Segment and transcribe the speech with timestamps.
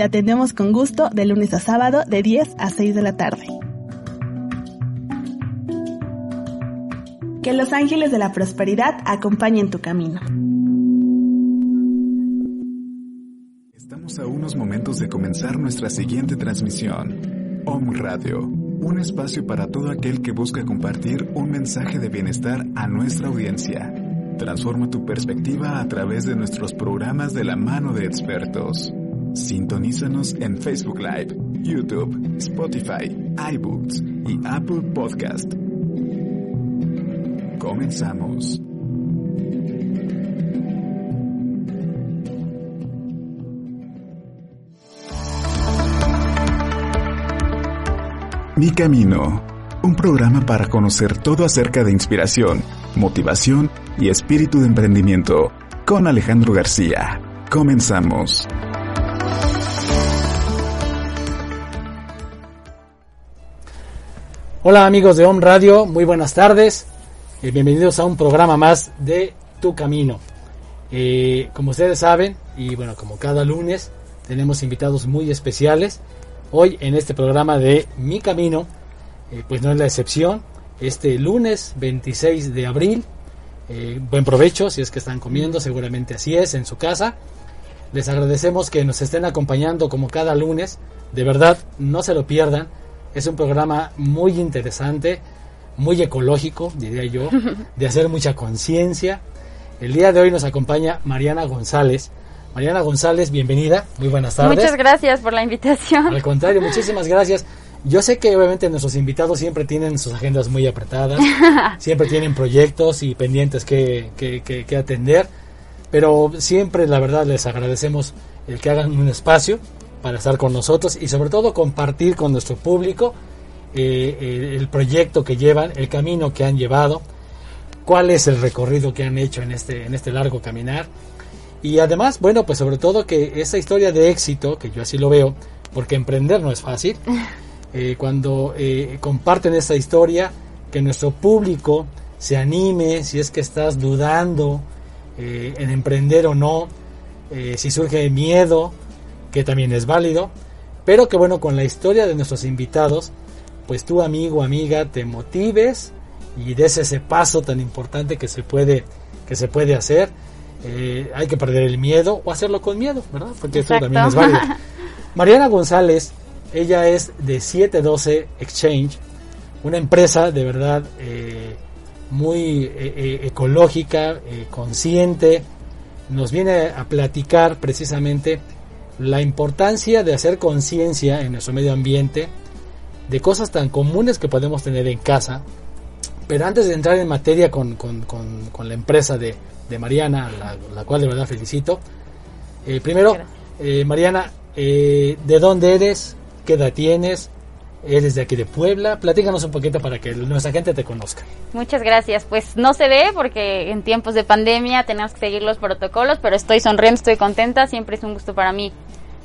[0.00, 3.44] te atendemos con gusto de lunes a sábado de 10 a 6 de la tarde.
[7.42, 10.18] Que los ángeles de la prosperidad acompañen tu camino.
[13.74, 17.62] Estamos a unos momentos de comenzar nuestra siguiente transmisión.
[17.66, 22.86] Om Radio, un espacio para todo aquel que busca compartir un mensaje de bienestar a
[22.88, 23.92] nuestra audiencia.
[24.38, 28.94] Transforma tu perspectiva a través de nuestros programas de la mano de expertos.
[29.34, 33.16] Sintonízanos en Facebook Live, YouTube, Spotify,
[33.52, 35.52] iBooks y Apple Podcast.
[37.58, 38.60] Comenzamos.
[48.56, 49.42] Mi Camino,
[49.82, 52.62] un programa para conocer todo acerca de inspiración,
[52.94, 55.50] motivación y espíritu de emprendimiento,
[55.86, 57.22] con Alejandro García.
[57.50, 58.46] Comenzamos.
[64.62, 66.84] Hola amigos de Home Radio, muy buenas tardes.
[67.42, 70.20] Eh, bienvenidos a un programa más de Tu Camino.
[70.92, 73.90] Eh, como ustedes saben, y bueno, como cada lunes,
[74.28, 76.00] tenemos invitados muy especiales.
[76.52, 78.66] Hoy en este programa de Mi Camino,
[79.32, 80.42] eh, pues no es la excepción.
[80.78, 83.04] Este lunes 26 de abril,
[84.10, 87.14] buen provecho si es que están comiendo, seguramente así es en su casa.
[87.94, 90.78] Les agradecemos que nos estén acompañando como cada lunes.
[91.12, 92.68] De verdad, no se lo pierdan
[93.14, 95.20] es un programa muy interesante,
[95.76, 97.28] muy ecológico, diría yo,
[97.76, 99.20] de hacer mucha conciencia.
[99.80, 102.10] El día de hoy nos acompaña Mariana González.
[102.54, 104.56] Mariana González, bienvenida, muy buenas tardes.
[104.56, 106.08] Muchas gracias por la invitación.
[106.08, 107.46] Al contrario, muchísimas gracias.
[107.84, 111.18] Yo sé que obviamente nuestros invitados siempre tienen sus agendas muy apretadas,
[111.78, 115.28] siempre tienen proyectos y pendientes que, que, que atender,
[115.90, 118.12] pero siempre la verdad les agradecemos
[118.48, 119.60] el que hagan un espacio
[120.02, 123.14] para estar con nosotros y sobre todo compartir con nuestro público
[123.74, 127.02] eh, el proyecto que llevan, el camino que han llevado,
[127.84, 130.86] cuál es el recorrido que han hecho en este, en este largo caminar.
[131.62, 135.08] Y además, bueno, pues sobre todo que esa historia de éxito, que yo así lo
[135.08, 135.34] veo,
[135.72, 136.96] porque emprender no es fácil,
[137.74, 140.32] eh, cuando eh, comparten esta historia,
[140.72, 141.86] que nuestro público
[142.18, 144.60] se anime, si es que estás dudando
[145.18, 146.66] en emprender o no,
[147.56, 148.72] si surge miedo,
[149.30, 150.30] que también es válido,
[150.84, 153.12] pero que bueno, con la historia de nuestros invitados,
[153.66, 155.92] pues tú amigo, amiga, te motives
[156.36, 158.84] y des ese paso tan importante que se puede,
[159.26, 160.10] que se puede hacer.
[160.64, 163.30] Eh, hay que perder el miedo o hacerlo con miedo, ¿verdad?
[163.40, 164.40] Porque eso también es válido.
[165.14, 166.12] Mariana González,
[166.52, 168.98] ella es de 712 Exchange,
[169.62, 171.56] una empresa de verdad eh,
[172.10, 174.20] muy eh, ecológica,
[174.50, 175.42] consciente.
[176.08, 178.40] Nos viene a platicar precisamente
[179.00, 182.28] la importancia de hacer conciencia en nuestro medio ambiente
[183.08, 185.42] de cosas tan comunes que podemos tener en casa.
[186.28, 187.76] Pero antes de entrar en materia con,
[188.62, 189.34] la empresa de,
[189.78, 190.30] Mariana,
[190.74, 191.80] la, cual de verdad felicito,
[192.66, 193.16] eh, primero,
[193.58, 196.14] eh, Mariana, eh, ¿de dónde eres?
[196.44, 197.30] ¿Qué edad tienes?
[197.82, 199.00] ¿Eres de aquí de Puebla?
[199.00, 201.22] Platícanos un poquito para que nuestra gente te conozca.
[201.54, 202.24] Muchas gracias.
[202.24, 206.36] Pues no se ve porque en tiempos de pandemia tenemos que seguir los protocolos, pero
[206.36, 207.66] estoy sonriendo, estoy contenta.
[207.66, 208.70] Siempre es un gusto para mí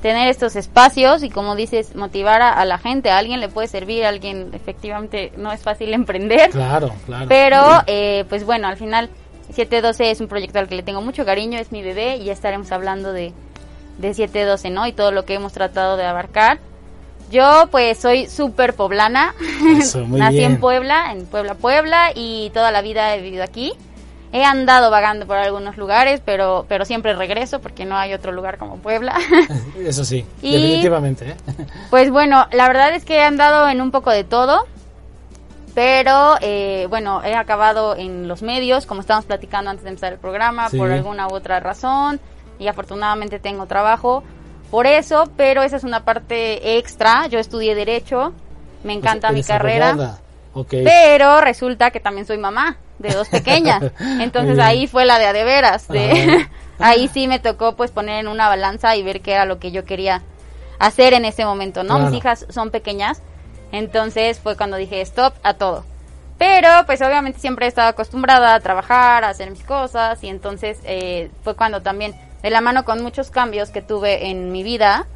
[0.05, 3.09] tener estos espacios y como dices, motivar a, la gente.
[3.09, 6.51] A alguien le puede servir, a alguien efectivamente no es fácil emprender.
[6.51, 7.25] Claro, claro.
[7.27, 9.09] Pero, eh, pues bueno, al final
[9.49, 12.33] 712 es un proyecto al que le tengo mucho cariño, es mi bebé y ya
[12.33, 13.33] estaremos hablando de,
[13.97, 14.85] de 712, ¿no?
[14.85, 16.59] Y todo lo que hemos tratado de abarcar.
[17.31, 19.33] Yo pues soy súper poblana,
[20.09, 23.73] nací en Puebla, en Puebla, Puebla y toda la vida he vivido aquí.
[24.35, 28.57] He andado vagando por algunos lugares, pero, pero siempre regreso porque no hay otro lugar
[28.57, 29.17] como Puebla.
[29.79, 31.29] Eso sí, definitivamente.
[31.29, 31.35] ¿eh?
[31.89, 34.65] Pues bueno, la verdad es que he andado en un poco de todo,
[35.73, 40.19] pero eh, bueno, he acabado en los medios, como estábamos platicando antes de empezar el
[40.19, 42.19] programa, por alguna u otra razón,
[42.59, 44.21] y afortunadamente tengo trabajo
[44.69, 47.27] por eso, pero esa es una parte extra.
[47.27, 48.33] Yo estudié Derecho,
[48.83, 50.17] me encanta mi carrera.
[50.69, 53.83] Pero resulta que también soy mamá de dos pequeñas.
[53.99, 55.87] Entonces ahí fue la de a de veras.
[56.79, 59.71] ahí sí me tocó pues poner en una balanza y ver qué era lo que
[59.71, 60.21] yo quería
[60.79, 61.99] hacer en ese momento, ¿no?
[61.99, 63.21] Mis hijas son pequeñas,
[63.71, 65.85] entonces fue cuando dije stop a todo.
[66.37, 70.79] Pero pues obviamente siempre he estado acostumbrada a trabajar, a hacer mis cosas y entonces
[70.83, 72.13] eh, fue cuando también
[72.43, 75.07] de la mano con muchos cambios que tuve en mi vida,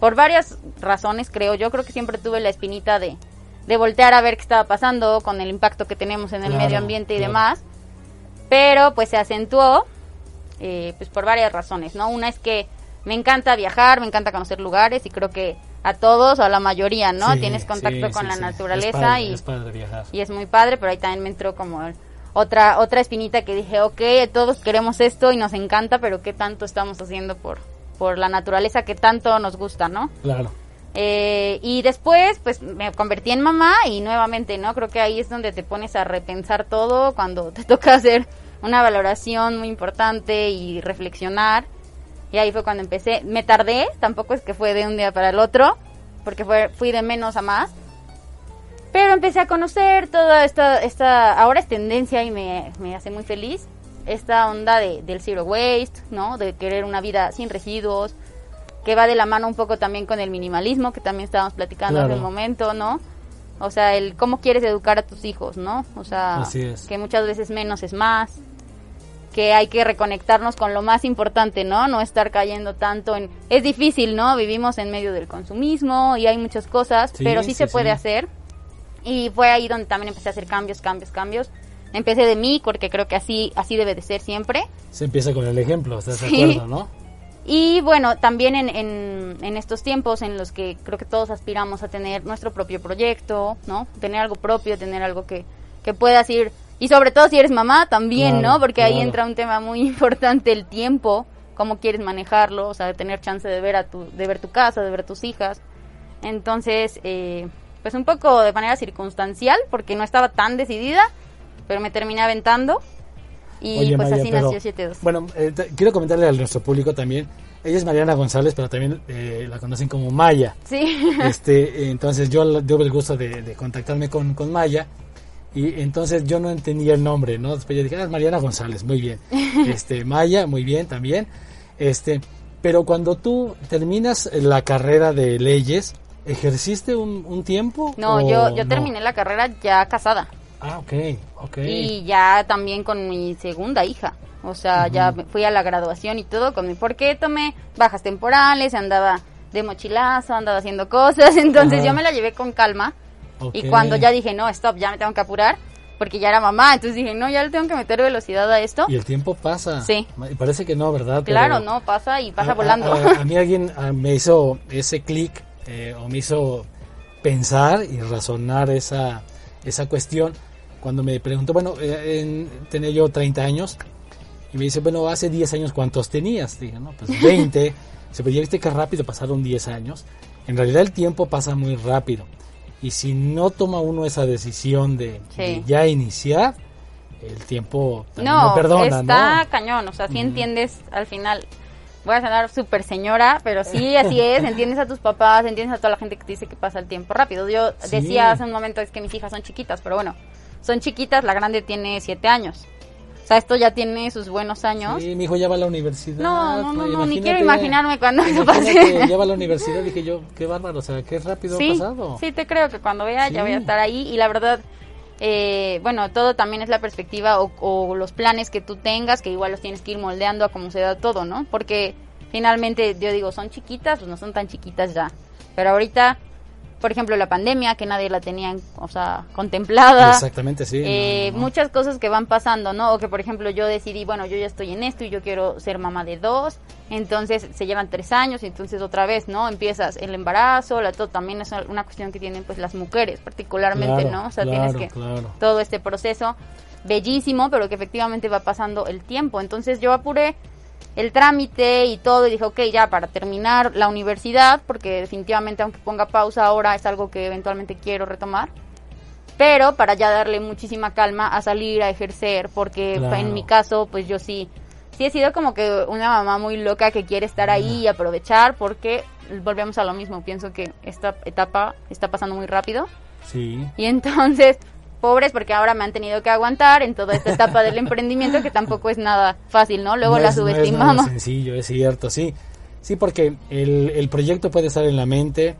[0.00, 3.16] por varias razones creo, yo creo que siempre tuve la espinita de,
[3.66, 6.78] de voltear a ver qué estaba pasando con el impacto que tenemos en el medio
[6.78, 7.62] ambiente y demás,
[8.48, 9.86] pero pues se acentuó
[10.60, 12.08] eh, pues por varias razones, ¿no?
[12.08, 12.68] Una es que
[13.04, 16.60] me encanta viajar, me encanta conocer lugares y creo que a todos o a la
[16.60, 17.36] mayoría, ¿no?
[17.36, 20.06] Tienes contacto con la naturaleza y, es viajar.
[20.12, 21.80] y es muy padre, pero ahí también me entró como
[22.32, 24.00] otra otra espinita que dije, ok,
[24.32, 27.58] todos queremos esto y nos encanta, pero ¿qué tanto estamos haciendo por,
[27.98, 30.10] por la naturaleza que tanto nos gusta, ¿no?
[30.22, 30.50] Claro.
[30.94, 34.74] Eh, y después, pues me convertí en mamá y nuevamente, ¿no?
[34.74, 38.26] Creo que ahí es donde te pones a repensar todo cuando te toca hacer
[38.62, 41.64] una valoración muy importante y reflexionar.
[42.30, 43.22] Y ahí fue cuando empecé.
[43.24, 45.76] Me tardé, tampoco es que fue de un día para el otro,
[46.24, 47.72] porque fue, fui de menos a más.
[48.92, 53.24] Pero empecé a conocer toda esta, esta ahora es tendencia y me, me hace muy
[53.24, 53.66] feliz,
[54.06, 56.38] esta onda de, del zero waste, ¿no?
[56.38, 58.14] De querer una vida sin residuos,
[58.84, 62.00] que va de la mano un poco también con el minimalismo, que también estábamos platicando
[62.00, 63.00] hace un momento, ¿no?
[63.60, 65.84] O sea, el cómo quieres educar a tus hijos, ¿no?
[65.96, 66.42] O sea,
[66.88, 68.30] que muchas veces menos es más
[69.34, 71.88] que hay que reconectarnos con lo más importante, ¿no?
[71.88, 73.28] No estar cayendo tanto en...
[73.50, 74.36] Es difícil, ¿no?
[74.36, 78.28] Vivimos en medio del consumismo y hay muchas cosas, pero sí, se puede hacer.
[79.02, 81.50] Y fue ahí donde también empecé a hacer cambios, cambios, cambios.
[81.92, 84.68] Empecé de mí, porque creo que así, así debe de ser siempre.
[84.92, 87.03] Se empieza con el ejemplo, ¿estás de acuerdo, no?
[87.44, 91.82] Y bueno, también en, en, en, estos tiempos en los que creo que todos aspiramos
[91.82, 93.86] a tener nuestro propio proyecto, ¿no?
[94.00, 95.44] Tener algo propio, tener algo que,
[95.82, 98.58] que puedas ir y sobre todo si eres mamá también, ¿no?
[98.58, 102.94] Porque ahí entra un tema muy importante, el tiempo, cómo quieres manejarlo, o sea, de
[102.94, 105.60] tener chance de ver, a tu, de ver tu casa, de ver tus hijas.
[106.22, 107.48] Entonces, eh,
[107.82, 111.10] pues un poco de manera circunstancial, porque no estaba tan decidida,
[111.68, 112.80] pero me terminé aventando.
[113.60, 114.96] Y pues así nació 7-2.
[115.02, 117.26] Bueno, eh, quiero comentarle a nuestro público también.
[117.62, 120.54] Ella es Mariana González, pero también eh, la conocen como Maya.
[120.64, 121.10] Sí.
[121.22, 124.86] Este, entonces yo tuve el gusto de, de contactarme con, con Maya
[125.54, 127.54] y entonces yo no entendía el nombre, ¿no?
[127.54, 129.20] Después yo dije, ah, Mariana González, muy bien.
[129.68, 131.26] Este, Maya, muy bien también.
[131.78, 132.20] Este,
[132.60, 135.94] pero cuando tú terminas la carrera de leyes,
[136.26, 137.94] ¿ejerciste un, tiempo?
[137.96, 140.28] No, yo, yo terminé la carrera ya casada.
[140.64, 140.92] Ah, ok,
[141.36, 141.58] ok.
[141.58, 144.14] Y ya también con mi segunda hija.
[144.42, 146.74] O sea, ya fui a la graduación y todo con mi...
[146.74, 149.20] Porque tomé bajas temporales, andaba
[149.52, 151.36] de mochilazo, andaba haciendo cosas.
[151.38, 152.94] Entonces yo me la llevé con calma
[153.52, 155.56] y cuando ya dije, no, stop, ya me tengo que apurar,
[155.98, 158.86] porque ya era mamá, entonces dije, no, ya le tengo que meter velocidad a esto.
[158.88, 159.82] Y el tiempo pasa.
[159.82, 160.06] Sí.
[160.30, 161.24] Y parece que no, ¿verdad?
[161.24, 162.92] Claro, no, pasa y pasa volando.
[162.92, 166.64] A, mí alguien me hizo ese clic eh, o me hizo
[167.22, 169.22] pensar y razonar esa,
[169.64, 170.32] esa cuestión
[170.84, 173.78] cuando me preguntó, bueno, eh, tenía yo 30 años
[174.52, 176.60] y me dice, bueno, hace 10 años ¿cuántos tenías?
[176.60, 177.74] Dije, no, pues 20.
[178.12, 180.04] Se pues ya viste que rápido pasaron 10 años.
[180.46, 182.26] En realidad el tiempo pasa muy rápido.
[182.82, 185.22] Y si no toma uno esa decisión de,
[185.66, 186.54] ya iniciar,
[187.22, 191.46] el tiempo no, no perdona, está cañón, o sea, si entiendes al final,
[192.04, 195.78] voy a sonar súper señora, pero sí, así es, entiendes a tus papás, entiendes a
[195.78, 197.48] toda la gente que te dice que pasa el tiempo rápido.
[197.48, 200.14] Yo decía hace un momento es que mis hijas son chiquitas, pero bueno,
[200.64, 202.64] son chiquitas, la grande tiene siete años.
[203.22, 205.02] O sea, esto ya tiene sus buenos años.
[205.02, 206.22] Sí, mi hijo ya va a la universidad.
[206.22, 209.06] No, no, no, ni quiero imaginarme cuando eso pase.
[209.08, 212.16] Ya va a la universidad, dije yo, qué bárbaro, o sea, qué rápido ha pasado.
[212.18, 214.60] Sí, te creo que cuando vea ya voy a estar ahí y la verdad,
[215.20, 219.30] eh, bueno, todo también es la perspectiva o, o, los planes que tú tengas, que
[219.30, 221.46] igual los tienes que ir moldeando a cómo se da todo, ¿no?
[221.50, 221.94] Porque
[222.30, 225.10] finalmente, yo digo, son chiquitas, pues no son tan chiquitas ya.
[225.56, 226.18] Pero ahorita
[226.84, 230.10] por ejemplo, la pandemia, que nadie la tenía, o sea, contemplada.
[230.10, 230.82] Exactamente, sí.
[230.84, 232.92] Eh, muchas cosas que van pasando, ¿no?
[232.92, 235.58] O que, por ejemplo, yo decidí, bueno, yo ya estoy en esto y yo quiero
[235.60, 236.58] ser mamá de dos,
[236.90, 239.48] entonces se llevan tres años y entonces otra vez, ¿no?
[239.48, 244.04] Empiezas el embarazo, la todo también es una cuestión que tienen, pues, las mujeres particularmente,
[244.04, 244.26] ¿no?
[244.26, 244.90] O sea, tienes que...
[245.40, 246.36] Todo este proceso
[246.84, 249.40] bellísimo, pero que efectivamente va pasando el tiempo.
[249.40, 250.36] Entonces yo apuré
[250.96, 255.78] el trámite y todo y dije, ok, ya para terminar la universidad, porque definitivamente aunque
[255.78, 258.48] ponga pausa ahora es algo que eventualmente quiero retomar,
[259.36, 264.06] pero para ya darle muchísima calma a salir a ejercer, porque en mi caso, pues
[264.06, 264.48] yo sí,
[264.96, 268.54] sí he sido como que una mamá muy loca que quiere estar ahí y aprovechar,
[268.54, 269.02] porque
[269.42, 272.86] volvemos a lo mismo, pienso que esta etapa está pasando muy rápido.
[273.24, 273.66] Sí.
[273.76, 274.58] Y entonces
[275.04, 278.50] pobres porque ahora me han tenido que aguantar en toda esta etapa del emprendimiento que
[278.50, 279.98] tampoco es nada fácil, ¿no?
[279.98, 280.96] Luego la subestimamos.
[280.96, 282.32] No es sencillo, es cierto, sí.
[282.80, 285.56] Sí, porque el, el proyecto puede estar en la mente,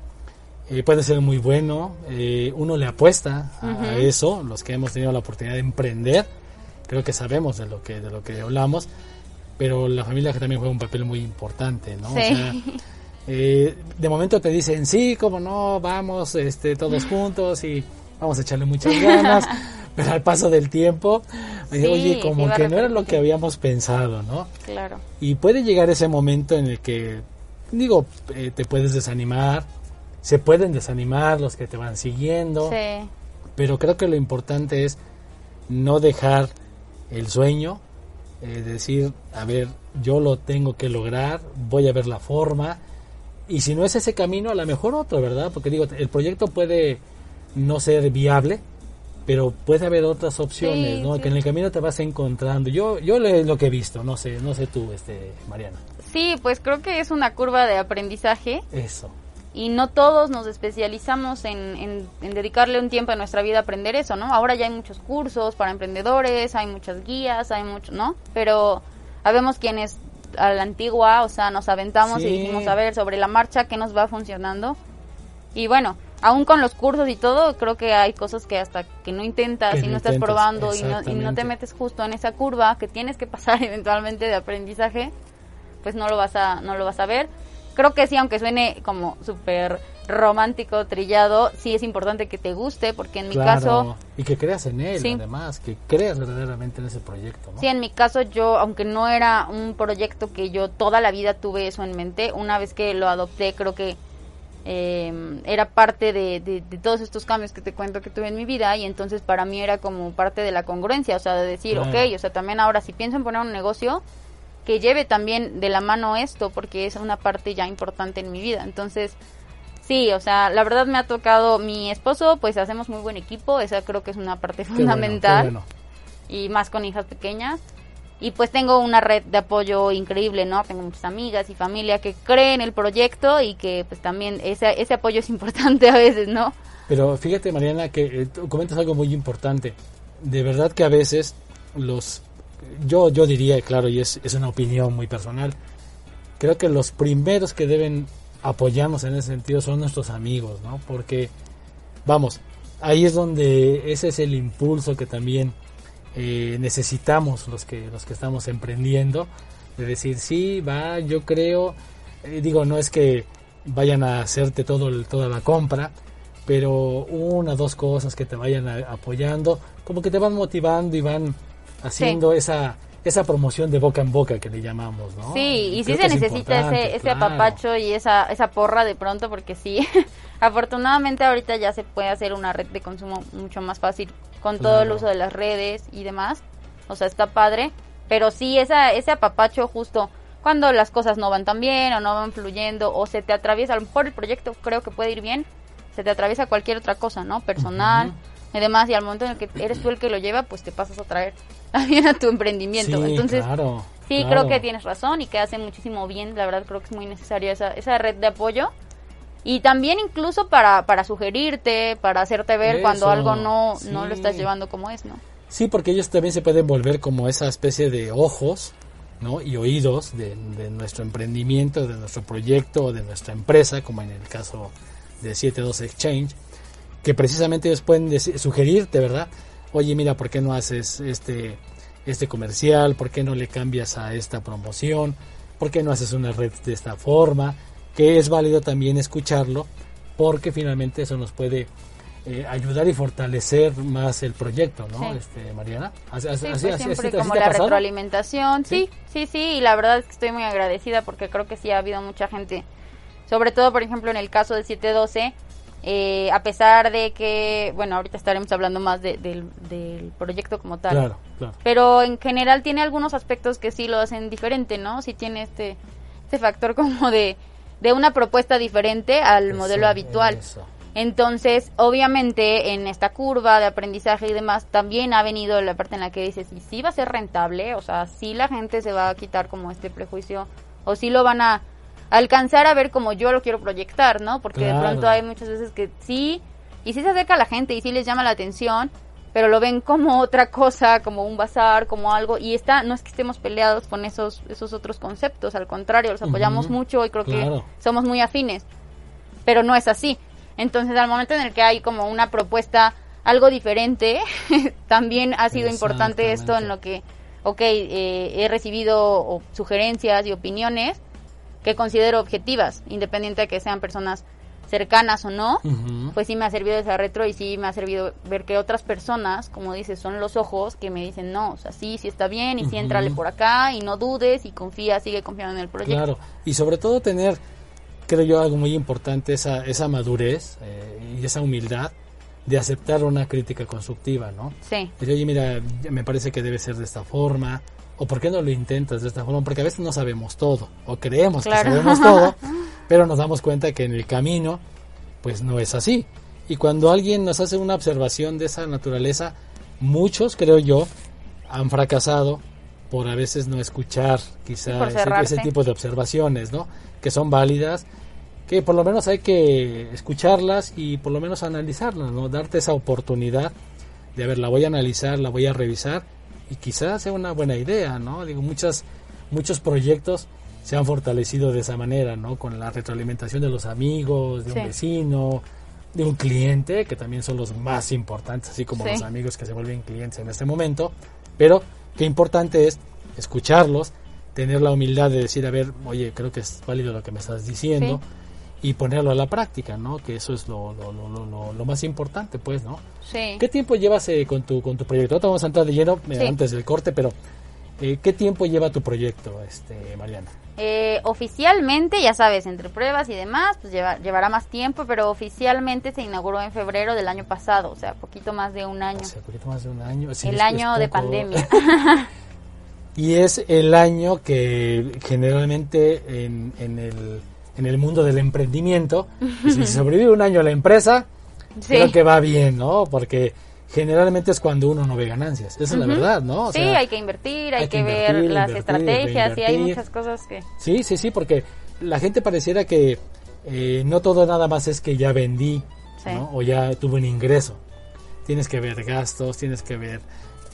[0.70, 5.12] eh, puede ser muy bueno, eh, uno le apuesta a, eso, los que hemos tenido
[5.12, 6.24] la oportunidad de emprender,
[6.86, 8.88] creo que sabemos de lo que, de lo que hablamos,
[9.58, 12.08] pero la familia que también juega un papel muy importante, ¿no?
[12.08, 12.54] O sea,
[13.26, 17.84] eh, de momento te dicen, sí, cómo no, vamos este, todos juntos y
[18.24, 19.44] vamos a echarle muchas ganas,
[19.96, 21.22] pero al paso del tiempo,
[21.70, 24.46] oye, como que no era lo que habíamos pensado, ¿no?
[24.64, 24.98] Claro.
[25.20, 27.20] Y puede llegar ese momento en el que,
[27.70, 29.64] digo, eh, te puedes desanimar,
[30.20, 33.08] se pueden desanimar los que te van siguiendo, Sí.
[33.54, 34.98] pero creo que lo importante es
[35.68, 36.48] no dejar
[37.10, 37.78] el sueño,
[38.42, 39.68] eh, decir, a ver,
[40.02, 41.40] yo lo tengo que lograr,
[41.70, 42.78] voy a ver la forma,
[43.48, 45.50] y si no es ese camino, a lo mejor otro, ¿verdad?
[45.52, 46.98] Porque digo, el proyecto puede
[47.54, 48.60] no ser viable,
[49.26, 51.14] pero puede haber otras opciones, Sí, ¿no?
[51.16, 51.20] sí.
[51.22, 52.68] Que en el camino te vas encontrando.
[52.70, 55.78] Yo, yo le- lo que he visto, no sé, no sé tú, este, Mariana.
[56.12, 59.10] Sí, pues creo que es una curva de aprendizaje Eso.
[59.54, 63.60] y no todos nos especializamos en, en- en dedicarle un tiempo a nuestra vida a
[63.62, 64.26] aprender eso, ¿no?
[64.32, 68.16] Ahora ya hay muchos cursos para emprendedores, hay muchas guías, hay mucho, ¿no?
[68.34, 68.82] Pero
[69.22, 69.96] habemos quienes
[70.36, 72.28] a la antigua, o sea, nos aventamos Sí.
[72.28, 74.76] y dijimos, a ver, sobre la marcha, ¿qué nos va funcionando?
[75.54, 79.12] Y bueno, aún con los cursos y todo, creo que hay cosas que hasta que
[79.12, 82.14] no intentas Que y no estás probando y no, y no te metes justo en
[82.14, 85.12] esa curva que tienes que pasar eventualmente de aprendizaje,
[85.82, 87.28] pues no lo vas a no lo vas a ver.
[87.74, 92.94] Creo que sí, aunque suene como súper romántico, trillado, sí es importante que te guste,
[92.94, 95.12] porque en mi Claro, caso, y que creas en él, Sí.
[95.12, 97.60] además, que creas verdaderamente en ese proyecto, ¿no?
[97.60, 101.34] sí, en mi caso yo, aunque no era un proyecto que yo toda la vida
[101.34, 103.96] tuve eso en mente, una vez que lo adopté, creo que
[104.64, 108.36] eh, era parte de, de- de todos estos cambios que te cuento que tuve en
[108.36, 111.46] mi vida y entonces para mí era como parte de la congruencia, o sea, de
[111.46, 111.90] decir, Claro.
[111.90, 114.02] ok, o sea, también ahora si pienso en poner un negocio,
[114.64, 118.40] que lleve también de la mano esto, porque es una parte ya importante en mi
[118.40, 118.64] vida.
[118.64, 119.12] Entonces,
[119.86, 123.60] sí, o sea, la verdad me ha tocado mi esposo, pues hacemos muy buen equipo,
[123.60, 125.62] esa creo que es una parte Qué bueno, qué fundamental bueno.
[126.30, 127.60] y más con hijas pequeñas.
[128.20, 130.62] Y pues tengo una red de apoyo increíble, ¿no?
[130.64, 134.94] Tengo muchas amigas y familia que creen el proyecto y que pues también ese, ese
[134.94, 136.52] apoyo es importante a veces, ¿no?
[136.88, 139.74] Pero fíjate, Mariana, que eh, comentas algo muy importante.
[140.22, 141.34] De verdad que a veces
[141.76, 142.22] los...
[142.86, 145.52] Yo, yo diría, claro, y es, es una opinión muy personal,
[146.38, 148.06] creo que los primeros que deben
[148.42, 150.80] apoyarnos en ese sentido son nuestros amigos, ¿no?
[150.86, 151.28] Porque,
[152.06, 152.40] vamos,
[152.80, 155.52] ahí es donde ese es el impulso que también
[156.16, 159.26] eh, necesitamos los que, los que estamos emprendiendo,
[159.76, 161.74] de decir, sí, va, yo creo,
[162.22, 163.24] eh, digo, no es que
[163.64, 165.90] vayan a hacerte todo el- toda la compra,
[166.46, 166.70] pero
[167.06, 171.34] una dos cosas que te vayan a- apoyando, como que te van motivando y van
[171.82, 175.32] haciendo esa esa promoción de boca en boca que le llamamos, ¿no?
[175.34, 177.26] Sí, y sí se necesita ese, ese claro.
[177.26, 179.86] apapacho y esa, esa porra de pronto, porque sí,
[180.40, 184.82] afortunadamente ahorita ya se puede hacer una red de consumo mucho más fácil con todo
[184.82, 186.42] el uso de las redes y demás.
[186.88, 187.72] O sea, está padre,
[188.08, 190.10] pero sí, esa, ese apapacho justo
[190.42, 193.72] cuando las cosas no van tan bien o no van fluyendo o se te atraviesa,
[193.72, 195.46] a lo mejor el proyecto creo que puede ir bien,
[195.96, 197.40] se te atraviesa cualquier otra cosa, ¿no?
[197.40, 198.12] Personal
[198.52, 200.62] y demás, y al momento en el que eres tú el que lo lleva, pues
[200.62, 201.32] te pasas a traer
[201.74, 203.04] también a tu emprendimiento.
[203.04, 204.28] Sí, Entonces, claro, Sí, claro.
[204.28, 206.36] creo que tienes razón y que hace muchísimo bien.
[206.36, 208.70] La verdad creo que es muy necesaria esa, esa red de apoyo.
[209.42, 214.36] Y también incluso para, para sugerirte, para hacerte ver cuando algo no, no lo estás
[214.36, 215.16] llevando como es, ¿no?
[215.48, 218.72] Sí, porque ellos también se pueden volver como esa especie de ojos
[219.20, 219.42] ¿no?
[219.42, 224.22] y oídos de, de nuestro emprendimiento, de nuestro proyecto, de nuestra empresa, como en el
[224.28, 224.70] caso
[225.22, 226.34] de 72 Exchange,
[227.02, 229.28] que precisamente ellos pueden sugerirte, ¿verdad?
[229.74, 231.56] Oye, mira, ¿por qué no haces este,
[232.06, 232.94] este comercial?
[232.94, 235.14] ¿Por qué no le cambias a esta promoción?
[235.58, 237.54] ¿Por qué no haces una red de esta forma?
[237.94, 239.66] Que es válido también escucharlo,
[240.16, 241.66] porque finalmente eso nos puede
[242.26, 244.98] eh, ayudar y fortalecer más el proyecto, ¿no?
[245.12, 245.18] Sí.
[245.18, 245.92] Este, Mariana.
[246.10, 247.64] Así, así, Sí, pues así- siempre como la pasado?
[247.64, 248.64] retroalimentación.
[248.64, 251.70] Sí, sí, sí, y la verdad es que estoy muy agradecida porque creo que sí
[251.72, 252.64] ha habido mucha gente,
[253.28, 255.34] sobre todo por ejemplo en el caso de 712,
[255.86, 260.78] eh, a pesar de que, bueno, ahorita estaremos hablando más de- del, del proyecto como
[260.78, 260.92] tal.
[260.92, 261.52] Claro, claro.
[261.62, 265.02] pero en general tiene algunos aspectos que sí lo hacen diferente, ¿no?
[265.02, 265.76] Sí tiene este,
[266.24, 267.36] este factor como de,
[267.80, 270.34] de una propuesta diferente al Eso, modelo habitual.
[270.34, 270.66] eso.
[270.96, 276.00] Entonces, obviamente, en esta curva de aprendizaje y demás, también ha venido la parte en
[276.00, 278.92] la que dices, y sí va a ser rentable, o sea, sí la gente se
[278.92, 280.46] va a quitar como este prejuicio,
[280.84, 281.62] o sí lo van a
[282.14, 284.40] alcanzar a ver como yo lo quiero proyectar, ¿no?
[284.40, 286.40] Porque de pronto hay muchas veces que sí,
[286.84, 288.88] y sí se acerca a la gente y sí les llama la atención,
[289.32, 293.02] pero lo ven como otra cosa, como un bazar, como algo, y está, no es
[293.02, 297.24] que estemos peleados con esos, esos otros conceptos, al contrario, los apoyamos mucho y creo
[297.24, 298.64] que somos muy afines,
[299.44, 300.16] pero no es así.
[300.56, 302.94] Entonces, al momento en el que hay como una propuesta
[303.24, 304.20] algo diferente,
[304.86, 307.02] también ha sido importante esto en lo que,
[307.42, 311.00] ok, eh, he recibido sugerencias y opiniones
[311.64, 314.24] que considero objetivas, independiente de que sean personas
[314.68, 315.60] cercanas o no,
[316.14, 318.82] pues sí me ha servido esa retro y sí me ha servido ver que otras
[318.82, 322.28] personas, como dices, son los ojos que me dicen, no, o sea, sí, sí está
[322.28, 325.68] bien y sí entrale por acá y no dudes y confía, sigue confiando en el
[325.68, 325.94] proyecto.
[325.94, 327.38] Claro, y sobre todo tener,
[328.06, 331.92] creo yo, algo muy importante, esa, esa madurez eh, y esa humildad
[332.46, 334.52] de aceptar una crítica constructiva, ¿no?
[334.60, 334.90] Sí.
[334.98, 337.62] Decir, oye, mira, me parece que debe ser de esta forma,
[337.96, 340.68] o por qué no lo intentas de esta forma, porque a veces no sabemos todo,
[340.86, 342.34] o creemos que sabemos todo,
[342.88, 344.58] pero nos damos cuenta que en el camino,
[345.22, 346.06] pues no es así.
[346.48, 349.34] Y cuando alguien nos hace una observación de esa naturaleza,
[349.80, 350.86] muchos, creo yo,
[351.48, 352.40] han fracasado
[352.90, 354.88] por a veces no escuchar quizá
[355.20, 356.68] ese, tipo de observaciones, ¿no?
[357.00, 357.86] Que son válidas,
[358.46, 362.28] que por lo menos hay que escucharlas y por lo menos analizarlas, ¿no?
[362.28, 363.52] Darte esa oportunidad
[364.16, 366.04] de, a ver, la voy a analizar, la voy a revisar
[366.50, 368.24] y quizás sea una buena idea, ¿no?
[368.24, 368.84] Digo, muchas,
[369.30, 370.26] muchos proyectos
[370.62, 372.36] se han fortalecido de esa manera, ¿no?
[372.36, 375.42] Con la retroalimentación de los amigos, de un vecino,
[375.92, 379.52] de un cliente, que también son los más importantes, así como los amigos que se
[379.52, 380.92] vuelven clientes en este momento.
[381.36, 381.62] Pero
[381.96, 382.78] qué importante es
[383.16, 383.92] escucharlos,
[384.32, 387.20] tener la humildad de decir, a ver, oye, creo que es válido lo que me
[387.20, 388.00] estás diciendo.
[388.64, 389.98] Y ponerlo a la práctica, ¿no?
[389.98, 392.78] Que eso es lo, lo, lo, lo más importante, pues, ¿no?
[393.02, 393.36] Sí.
[393.38, 395.14] ¿Qué tiempo llevas eh, con, tu, con tu proyecto?
[395.14, 397.12] Ahora vamos a entrar de lleno eh, antes del corte, pero
[397.80, 400.30] eh, ¿qué tiempo lleva tu proyecto, este, Mariana?
[400.56, 406.02] Eh, oficialmente, ya sabes, entre pruebas y demás, pues llevará más tiempo, pero oficialmente se
[406.02, 409.00] inauguró en febrero del año pasado, o sea, poquito más de un año.
[409.00, 410.10] O sea, poquito más de un año.
[410.22, 411.48] el año de pandemia.
[412.96, 417.20] y es el año que generalmente en, en, el,
[417.56, 419.06] en el mundo del emprendimiento,
[419.42, 421.06] si sobrevive un año la empresa,
[421.66, 422.84] creo que va bien, ¿no?
[422.90, 423.32] Porque
[423.70, 425.56] generalmente es cuando uno no ve ganancias.
[425.60, 426.52] Esa es la verdad, ¿no?
[426.52, 430.42] sí, hay que invertir, hay, que, ver las estrategias y hay muchas cosas que...
[430.58, 431.44] Sí, sí, sí, porque
[431.80, 432.98] la gente pareciera que
[433.46, 435.62] eh, no todo nada más es que ya vendí
[436.06, 436.30] ¿no?
[436.32, 437.56] o ya tuve un ingreso.
[438.26, 440.00] Tienes que ver gastos, tienes que ver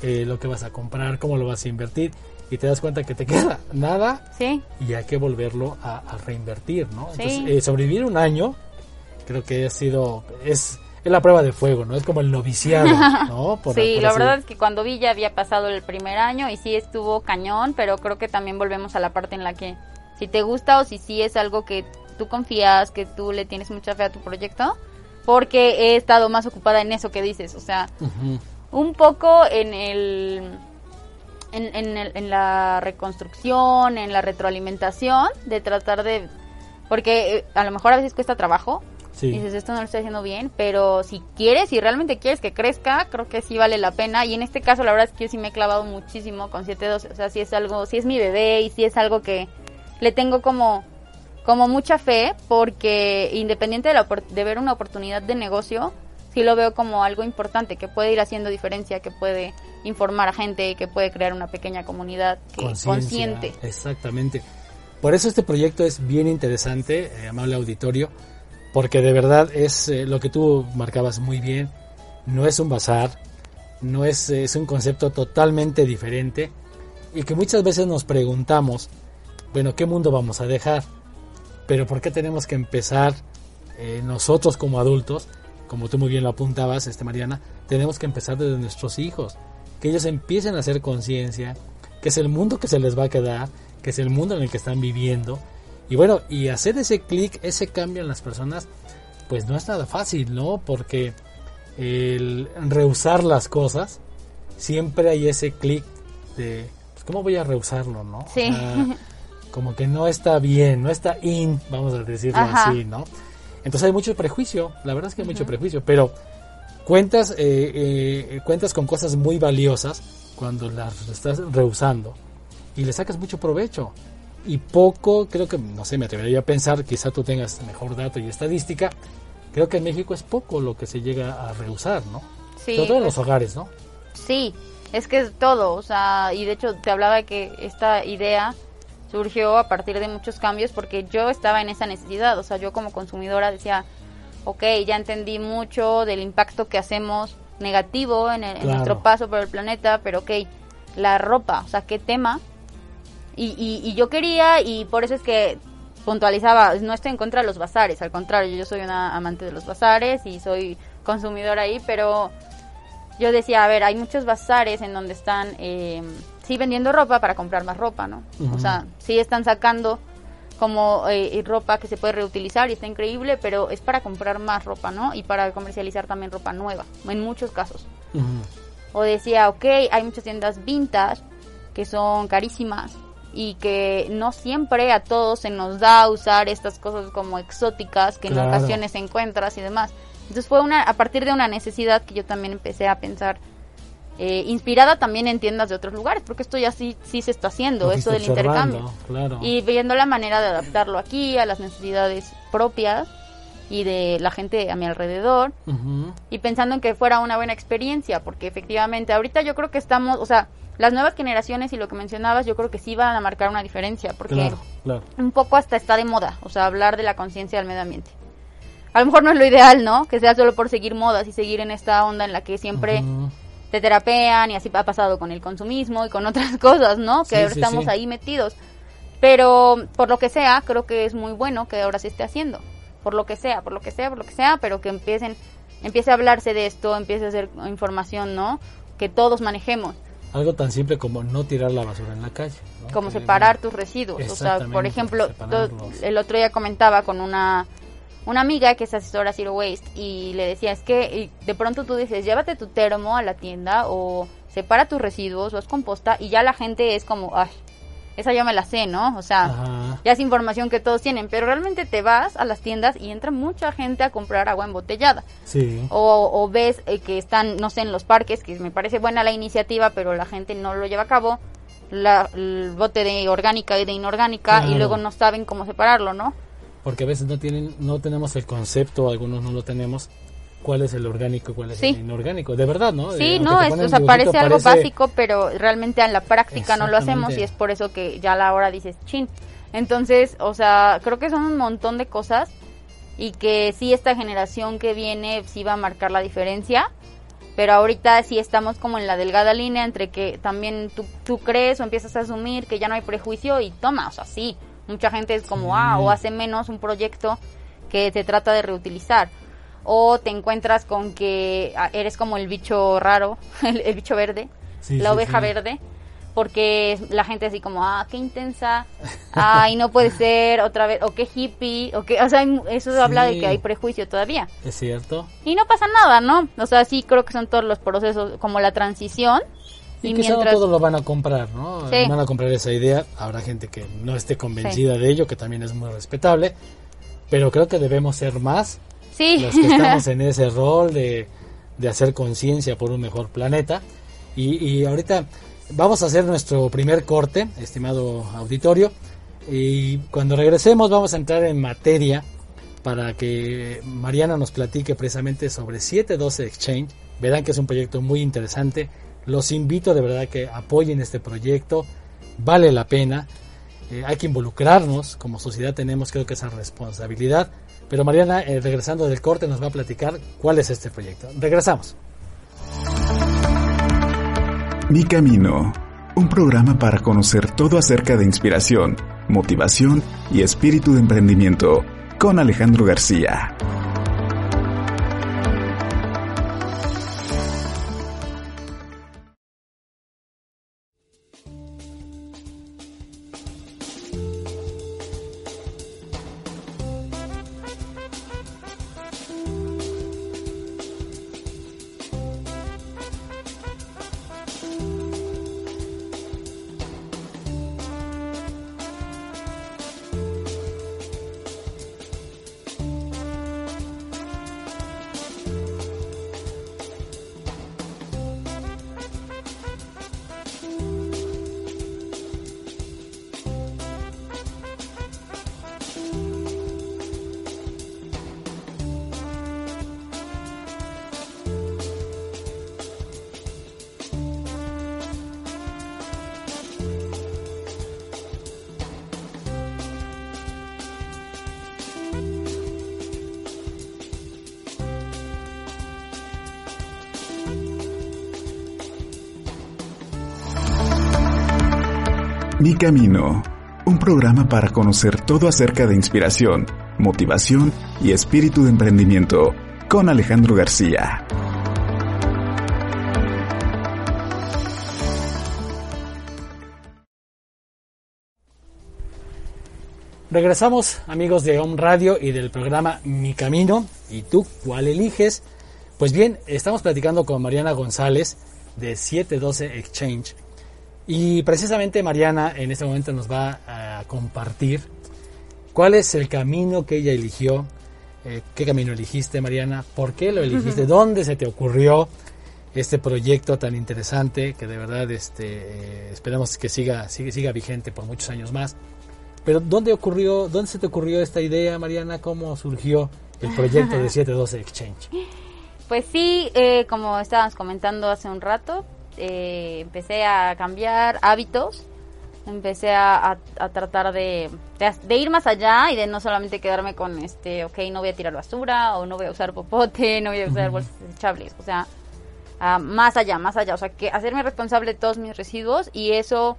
[0.02, 2.12] eh, lo que vas a comprar, cómo lo vas a invertir
[2.50, 4.62] y te das cuenta que te queda nada sí.
[4.86, 7.08] y hay que volverlo a, reinvertir, ¿no?
[7.12, 8.54] Entonces, eh, sobrevivir un año
[9.26, 10.24] creo que ha sido...
[10.44, 11.96] es es la prueba de fuego, ¿no?
[11.96, 12.88] Es como el noviciado,
[13.28, 13.58] ¿no?
[13.74, 16.74] sí, la verdad es que cuando vi ya había pasado el primer año y sí
[16.74, 19.76] estuvo cañón, pero creo que también volvemos a la parte en la que
[20.18, 21.84] si te gusta o si sí es algo que
[22.18, 24.76] tú confías, que tú le tienes mucha fe a tu proyecto,
[25.24, 27.88] porque he estado más ocupada en eso que dices, o sea,
[28.70, 30.58] un poco en el...
[31.52, 36.28] En, en, el, en la reconstrucción, en la retroalimentación, de tratar de...
[36.88, 38.82] Porque eh, a lo mejor a veces cuesta trabajo,
[39.28, 43.06] Dices, esto no lo estoy haciendo bien, pero si quieres, si realmente quieres que crezca,
[43.10, 44.24] creo que sí vale la pena.
[44.24, 46.64] Y en este caso, la verdad es que yo sí me he clavado muchísimo con
[46.64, 47.12] 712.
[47.12, 49.48] O sea, si es algo, si es mi bebé y si es algo que
[50.00, 50.84] le tengo como,
[51.44, 55.92] como mucha fe, porque independiente de, de ver una oportunidad de negocio,
[56.32, 60.32] sí lo veo como algo importante, que puede ir haciendo diferencia, que puede informar a
[60.32, 63.52] gente, que puede crear una pequeña comunidad consciente.
[63.62, 64.42] Exactamente.
[65.00, 68.10] Por eso este proyecto es bien interesante, eh, amable auditorio
[68.72, 71.70] porque de verdad es eh, lo que tú marcabas muy bien,
[72.26, 73.20] no es un bazar,
[73.80, 76.52] no es, es un concepto totalmente diferente
[77.14, 78.88] y que muchas veces nos preguntamos,
[79.52, 80.84] bueno, ¿qué mundo vamos a dejar?
[81.66, 83.14] Pero ¿por qué tenemos que empezar
[83.78, 85.28] eh, nosotros como adultos,
[85.70, 89.36] como tú muy bien lo apuntabas, este Mariana, tenemos que empezar desde nuestros hijos,
[89.80, 91.56] que ellos empiecen a hacer conciencia,
[92.02, 93.48] que es el mundo que se les va a quedar,
[93.80, 95.38] que es el mundo en el que están viviendo
[95.88, 98.66] y bueno, y hacer ese clic, ese cambio en las personas,
[99.28, 100.60] pues no es nada fácil, ¿no?
[100.64, 101.12] Porque
[101.78, 104.00] el rehusar las cosas,
[104.56, 105.84] siempre hay ese clic
[106.36, 108.26] de, pues, ¿cómo voy a rehusarlo, no?
[108.34, 108.52] Sí.
[109.52, 113.04] como que no está bien, no está in, vamos a decirlo así, ¿no?
[113.64, 116.12] Entonces hay mucho prejuicio, la verdad es que hay mucho prejuicio, pero
[116.84, 120.02] cuentas, eh, eh, cuentas con cosas muy valiosas
[120.34, 122.14] cuando las estás rehusando
[122.76, 123.92] y le sacas mucho provecho
[124.46, 128.18] y poco, creo que, no sé, me atrevería a pensar, quizá tú tengas mejor dato
[128.18, 128.90] y estadística,
[129.52, 132.22] creo que en México es poco lo que se llega a rehusar, ¿no?
[132.64, 132.76] Sí.
[132.76, 133.68] Sobre todo en los hogares, ¿no?
[134.14, 134.54] Sí,
[134.92, 138.54] es que es todo, o sea, y de hecho te hablaba que esta idea
[139.10, 142.72] surgió a partir de muchos cambios porque yo estaba en esa necesidad, o sea, yo
[142.72, 143.84] como consumidora decía,
[144.44, 150.00] ok, ya entendí mucho del impacto que hacemos negativo en, nuestro paso por el planeta,
[150.02, 150.30] pero ok,
[150.96, 152.40] la ropa, o sea, qué tema.
[153.36, 155.56] Y, y, yo quería, y por eso es que
[156.04, 159.52] puntualizaba, no estoy en contra de los bazares, al contrario, yo soy una amante de
[159.52, 162.30] los bazares y soy consumidor ahí, pero
[163.18, 166.02] yo decía, a ver, hay muchos bazares en donde están, eh,
[166.50, 168.24] sí, vendiendo ropa para comprar más ropa, ¿no?
[168.52, 170.00] O sea, sí están sacando
[170.58, 174.64] como eh, ropa que se puede reutilizar y está increíble, pero es para comprar más
[174.64, 175.14] ropa, ¿no?
[175.14, 177.86] Y para comercializar también ropa nueva, en muchos casos.
[178.92, 181.22] O decía, ok, hay muchas tiendas vintage
[181.72, 182.96] que son carísimas
[183.32, 188.26] y que no siempre a todos se nos da usar estas cosas como exóticas que
[188.26, 189.92] en ocasiones encuentras y demás.
[190.22, 193.38] Entonces fue una, a partir de una necesidad que yo también empecé a pensar,
[194.22, 197.48] eh, inspirada también en tiendas de otros lugares, porque esto ya sí, sí se está
[197.48, 198.92] haciendo, esto del intercambio.
[199.40, 203.08] Y viendo la manera de adaptarlo aquí a las necesidades propias
[203.70, 205.52] y de la gente a mi alrededor
[206.28, 210.18] y pensando en que fuera una buena experiencia, porque efectivamente ahorita yo creo que estamos,
[210.18, 213.22] o sea, las nuevas generaciones y lo que mencionabas, yo creo que sí van a
[213.22, 214.52] marcar una diferencia, porque
[215.16, 218.10] un poco hasta está de moda, o sea, hablar de la conciencia del medio ambiente.
[218.92, 220.04] A lo mejor no es lo ideal, ¿no?
[220.04, 223.02] Que sea solo por seguir modas y seguir en esta onda en la que siempre
[223.70, 227.24] te terapean y así ha pasado con el consumismo y con otras cosas, ¿no?
[227.24, 228.54] Que ahora estamos ahí metidos.
[229.20, 232.60] Pero por lo que sea, creo que es muy bueno que ahora se esté haciendo.
[233.02, 235.36] Por lo que sea, por lo que sea, por lo que sea, pero que empiecen,
[235.82, 238.60] empiece a hablarse de esto, empiece a hacer información, ¿no?
[238.98, 239.94] Que todos manejemos.
[240.32, 242.54] Algo tan simple como no tirar la basura en la calle.
[242.92, 244.22] Como separar tus residuos.
[244.30, 245.28] O sea, por ejemplo,
[246.02, 247.66] el otro día comentaba con una
[248.26, 251.96] una amiga que es asesora Zero Waste y le decía, es que de pronto tú
[251.96, 256.28] dices, llévate tu termo a la tienda o separa tus residuos o es composta y
[256.28, 257.50] ya la gente es como, ay,
[258.16, 259.16] esa ya me la sé, ¿no?
[259.16, 262.96] O sea, ya es información que todos tienen, pero realmente te vas a las tiendas
[262.96, 265.24] y entra mucha gente a comprar agua embotellada.
[265.44, 265.86] Sí.
[265.88, 269.32] O, ves eh, que están, no sé, en los parques, que me parece buena la
[269.32, 271.38] iniciativa, pero la gente no lo lleva a cabo,
[271.90, 276.34] la, el bote de orgánica y de inorgánica y luego no saben cómo separarlo, ¿no?
[276.82, 280.08] Porque a veces no tienen no tenemos el concepto algunos no lo tenemos
[280.62, 282.56] cuál es el orgánico cuál es el inorgánico.
[282.56, 286.20] De verdad no sí no es, o sea, parece algo básico pero realmente en la
[286.20, 289.28] práctica no lo hacemos y es por eso que ya a la hora dices chin
[289.72, 292.50] entonces o sea creo que son un montón de cosas
[293.18, 296.90] y que sí esta generación que viene sí va a marcar la diferencia
[297.56, 301.80] pero ahorita sí estamos como en la delgada línea entre que también tú, tú crees
[301.80, 304.56] o empiezas a asumir que ya no hay prejuicio y toma, o sea, sí,
[304.90, 307.38] Mucha gente es como, ah, o hace menos un proyecto
[307.88, 309.28] que se trata de reutilizar.
[309.84, 314.48] O te encuentras con que ah, eres como el bicho raro, el, bicho verde,
[314.88, 315.78] la oveja verde,
[316.34, 318.86] porque la gente así como, ah, qué intensa,
[319.32, 323.24] ay, no puede ser, otra vez, o qué hippie, o qué, o sea, eso habla
[323.24, 324.48] de que hay prejuicio todavía.
[324.64, 325.26] Es cierto.
[325.44, 326.48] Y no pasa nada, ¿no?
[326.58, 329.40] O sea, sí creo que son todos los procesos, como la transición,
[330.02, 331.82] y, que no todos lo van a comprar, ¿no?
[331.90, 333.04] Van a comprar esa idea.
[333.18, 336.54] Habrá gente que no esté convencida de ello, que también es muy respetable.
[337.28, 338.78] Pero creo que debemos ser más
[339.18, 341.28] los que estamos en ese rol de,
[341.88, 343.82] hacer conciencia por un mejor planeta.
[344.36, 345.26] Y, y ahorita
[345.70, 348.92] vamos a hacer nuestro primer corte, estimado auditorio.
[349.50, 352.24] Y cuando regresemos vamos a entrar en materia
[352.82, 356.90] para que Mariana nos platique precisamente sobre 712 Exchange.
[357.20, 358.88] Verán que es un proyecto muy interesante
[359.30, 361.86] los invito de verdad que apoyen este proyecto,
[362.38, 363.26] vale la pena,
[363.90, 367.50] eh, hay que involucrarnos, como sociedad tenemos creo que esa responsabilidad.
[367.88, 371.28] Pero Mariana, eh, regresando del corte, nos va a platicar cuál es este proyecto.
[371.38, 371.96] Regresamos.
[374.90, 375.72] Mi Camino,
[376.16, 378.96] un programa para conocer todo acerca de inspiración,
[379.28, 381.84] motivación y espíritu de emprendimiento,
[382.18, 383.56] con Alejandro García.
[452.80, 453.42] Camino,
[453.84, 456.64] un programa para conocer todo acerca de inspiración,
[456.98, 459.54] motivación y espíritu de emprendimiento
[459.86, 461.26] con Alejandro García.
[470.30, 473.84] Regresamos amigos de Home Radio y del programa Mi Camino.
[474.08, 475.42] ¿Y tú cuál eliges?
[475.98, 478.38] Pues bien, estamos platicando con Mariana González
[478.76, 480.34] de 712 Exchange.
[481.06, 484.82] Y precisamente Mariana en este momento nos va a compartir
[485.72, 487.66] cuál es el camino que ella eligió.
[488.24, 489.84] Eh, ¿Qué camino eligiste, Mariana?
[489.94, 490.86] ¿Por qué lo eligiste?
[490.86, 492.08] ¿Dónde se te ocurrió
[492.74, 497.92] este proyecto tan interesante que de verdad este, eh, esperamos que siga, siga, siga vigente
[497.92, 498.76] por muchos años más?
[499.44, 502.20] Pero ¿dónde ocurrió, dónde se te ocurrió esta idea, Mariana?
[502.20, 503.10] ¿Cómo surgió
[503.40, 505.08] el proyecto de 712 Exchange?
[505.88, 508.84] Pues sí, eh, como estábamos comentando hace un rato,
[509.16, 511.86] eh, empecé a cambiar hábitos,
[512.46, 513.38] empecé a,
[513.72, 518.00] tratar de, de, ir más allá y de no solamente quedarme con este, ok, no
[518.00, 520.98] voy a tirar basura o no voy a usar popote, no voy a usar bolsas
[521.00, 521.86] desechables, o sea,
[522.80, 526.58] más allá, más allá, o sea, que hacerme responsable de todos mis residuos y eso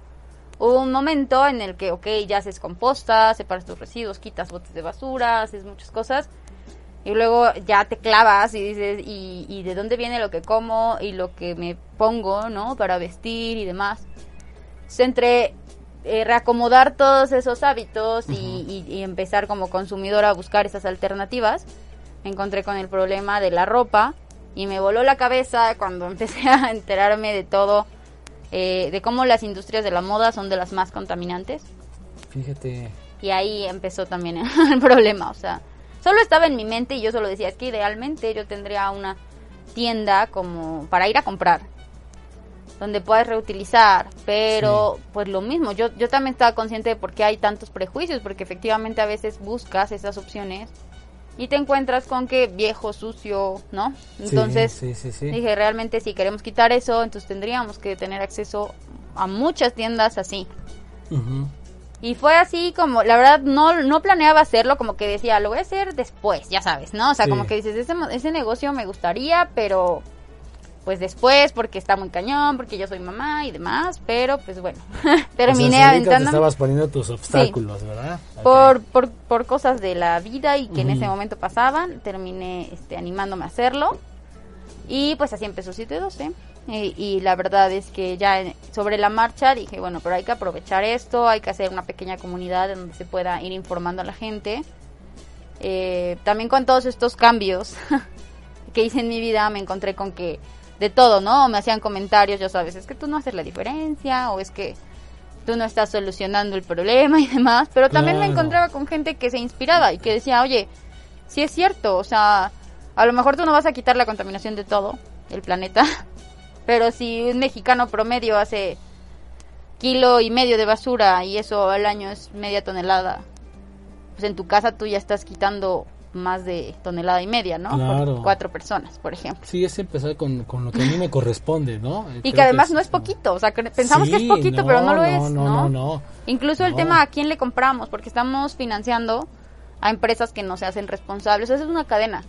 [0.58, 4.74] hubo un momento en el que, ok, ya haces composta, separas tus residuos, quitas botes
[4.74, 6.28] de basura, haces muchas cosas.
[7.04, 11.12] Y luego ya te clavas y dices, ¿y, de dónde viene lo que como y
[11.12, 12.76] lo que me pongo, ¿no?
[12.76, 14.06] Para vestir y demás.
[14.76, 15.54] Entonces, entre
[16.04, 21.66] eh, reacomodar todos esos hábitos y, y, empezar como consumidor a buscar esas alternativas,
[22.22, 24.14] me encontré con el problema de la ropa
[24.54, 27.86] y me voló la cabeza cuando empecé a enterarme de todo
[28.54, 31.62] eh, de cómo las industrias de la moda son de las más contaminantes.
[32.28, 32.90] Fíjate.
[33.22, 35.62] Y ahí empezó también el problema, o sea,
[36.02, 39.16] solo estaba en mi mente y yo solo decía, es que idealmente yo tendría una
[39.74, 41.62] tienda como para ir a comprar,
[42.78, 47.24] donde puedas reutilizar, pero pues lo mismo, yo, yo también estaba consciente de por qué
[47.24, 50.68] hay tantos prejuicios, porque efectivamente a veces buscas esas opciones
[51.38, 53.94] y te encuentras con que viejo, sucio, ¿no?
[54.18, 54.78] Entonces
[55.20, 58.74] dije, realmente si queremos quitar eso, entonces tendríamos que tener acceso
[59.14, 60.46] a muchas tiendas así.
[62.02, 65.58] Y fue así como, la verdad, no, no planeaba hacerlo, como que decía, lo voy
[65.58, 67.12] a hacer después, ya sabes, ¿no?
[67.12, 70.02] O sea, como que dices, ese, ese negocio me gustaría, pero
[70.84, 74.80] pues después porque está muy cañón, porque yo soy mamá y demás, pero pues bueno,
[75.36, 76.28] terminé o aventando.
[76.28, 78.18] estabas poniendo tus obstáculos, ¿verdad?
[78.42, 82.96] Por, por, por cosas de la vida y que en ese momento pasaban, terminé este,
[82.96, 83.96] animándome a hacerlo
[84.88, 86.32] y pues así empezó 712.
[86.68, 90.32] Y, y la verdad es que ya sobre la marcha dije, bueno, pero hay que
[90.32, 94.04] aprovechar esto, hay que hacer una pequeña comunidad en donde se pueda ir informando a
[94.04, 94.62] la gente.
[95.60, 97.74] Eh, también con todos estos cambios
[98.72, 100.40] que hice en mi vida me encontré con que
[100.80, 101.48] de todo, ¿no?
[101.48, 104.74] Me hacían comentarios, ya sabes, es que tú no haces la diferencia o es que
[105.46, 109.30] tú no estás solucionando el problema y demás, pero también me encontraba con gente que
[109.30, 110.68] se inspiraba y que decía, oye,
[111.28, 112.50] sí es cierto, o sea,
[112.96, 114.98] a lo mejor tú no vas a quitar la contaminación de todo
[115.30, 115.84] el planeta,
[116.66, 118.76] pero si un mexicano promedio hace
[119.78, 123.22] kilo y medio de basura y eso al año es media tonelada,
[124.12, 127.70] pues en tu casa tú ya estás quitando más de tonelada y media, ¿no?
[127.70, 129.44] Por cuatro personas, por ejemplo.
[129.44, 132.06] Sí, es empezar con, con lo que a mí me corresponde, ¿no?
[132.22, 135.04] y que además no es poquito, o sea, pensamos que es poquito, pero no lo
[135.04, 135.44] es, ¿no?
[135.44, 139.26] No, no, Incluso el tema a quién le compramos, porque estamos financiando
[139.80, 142.22] a empresas que no se hacen responsables, eso es una cadena.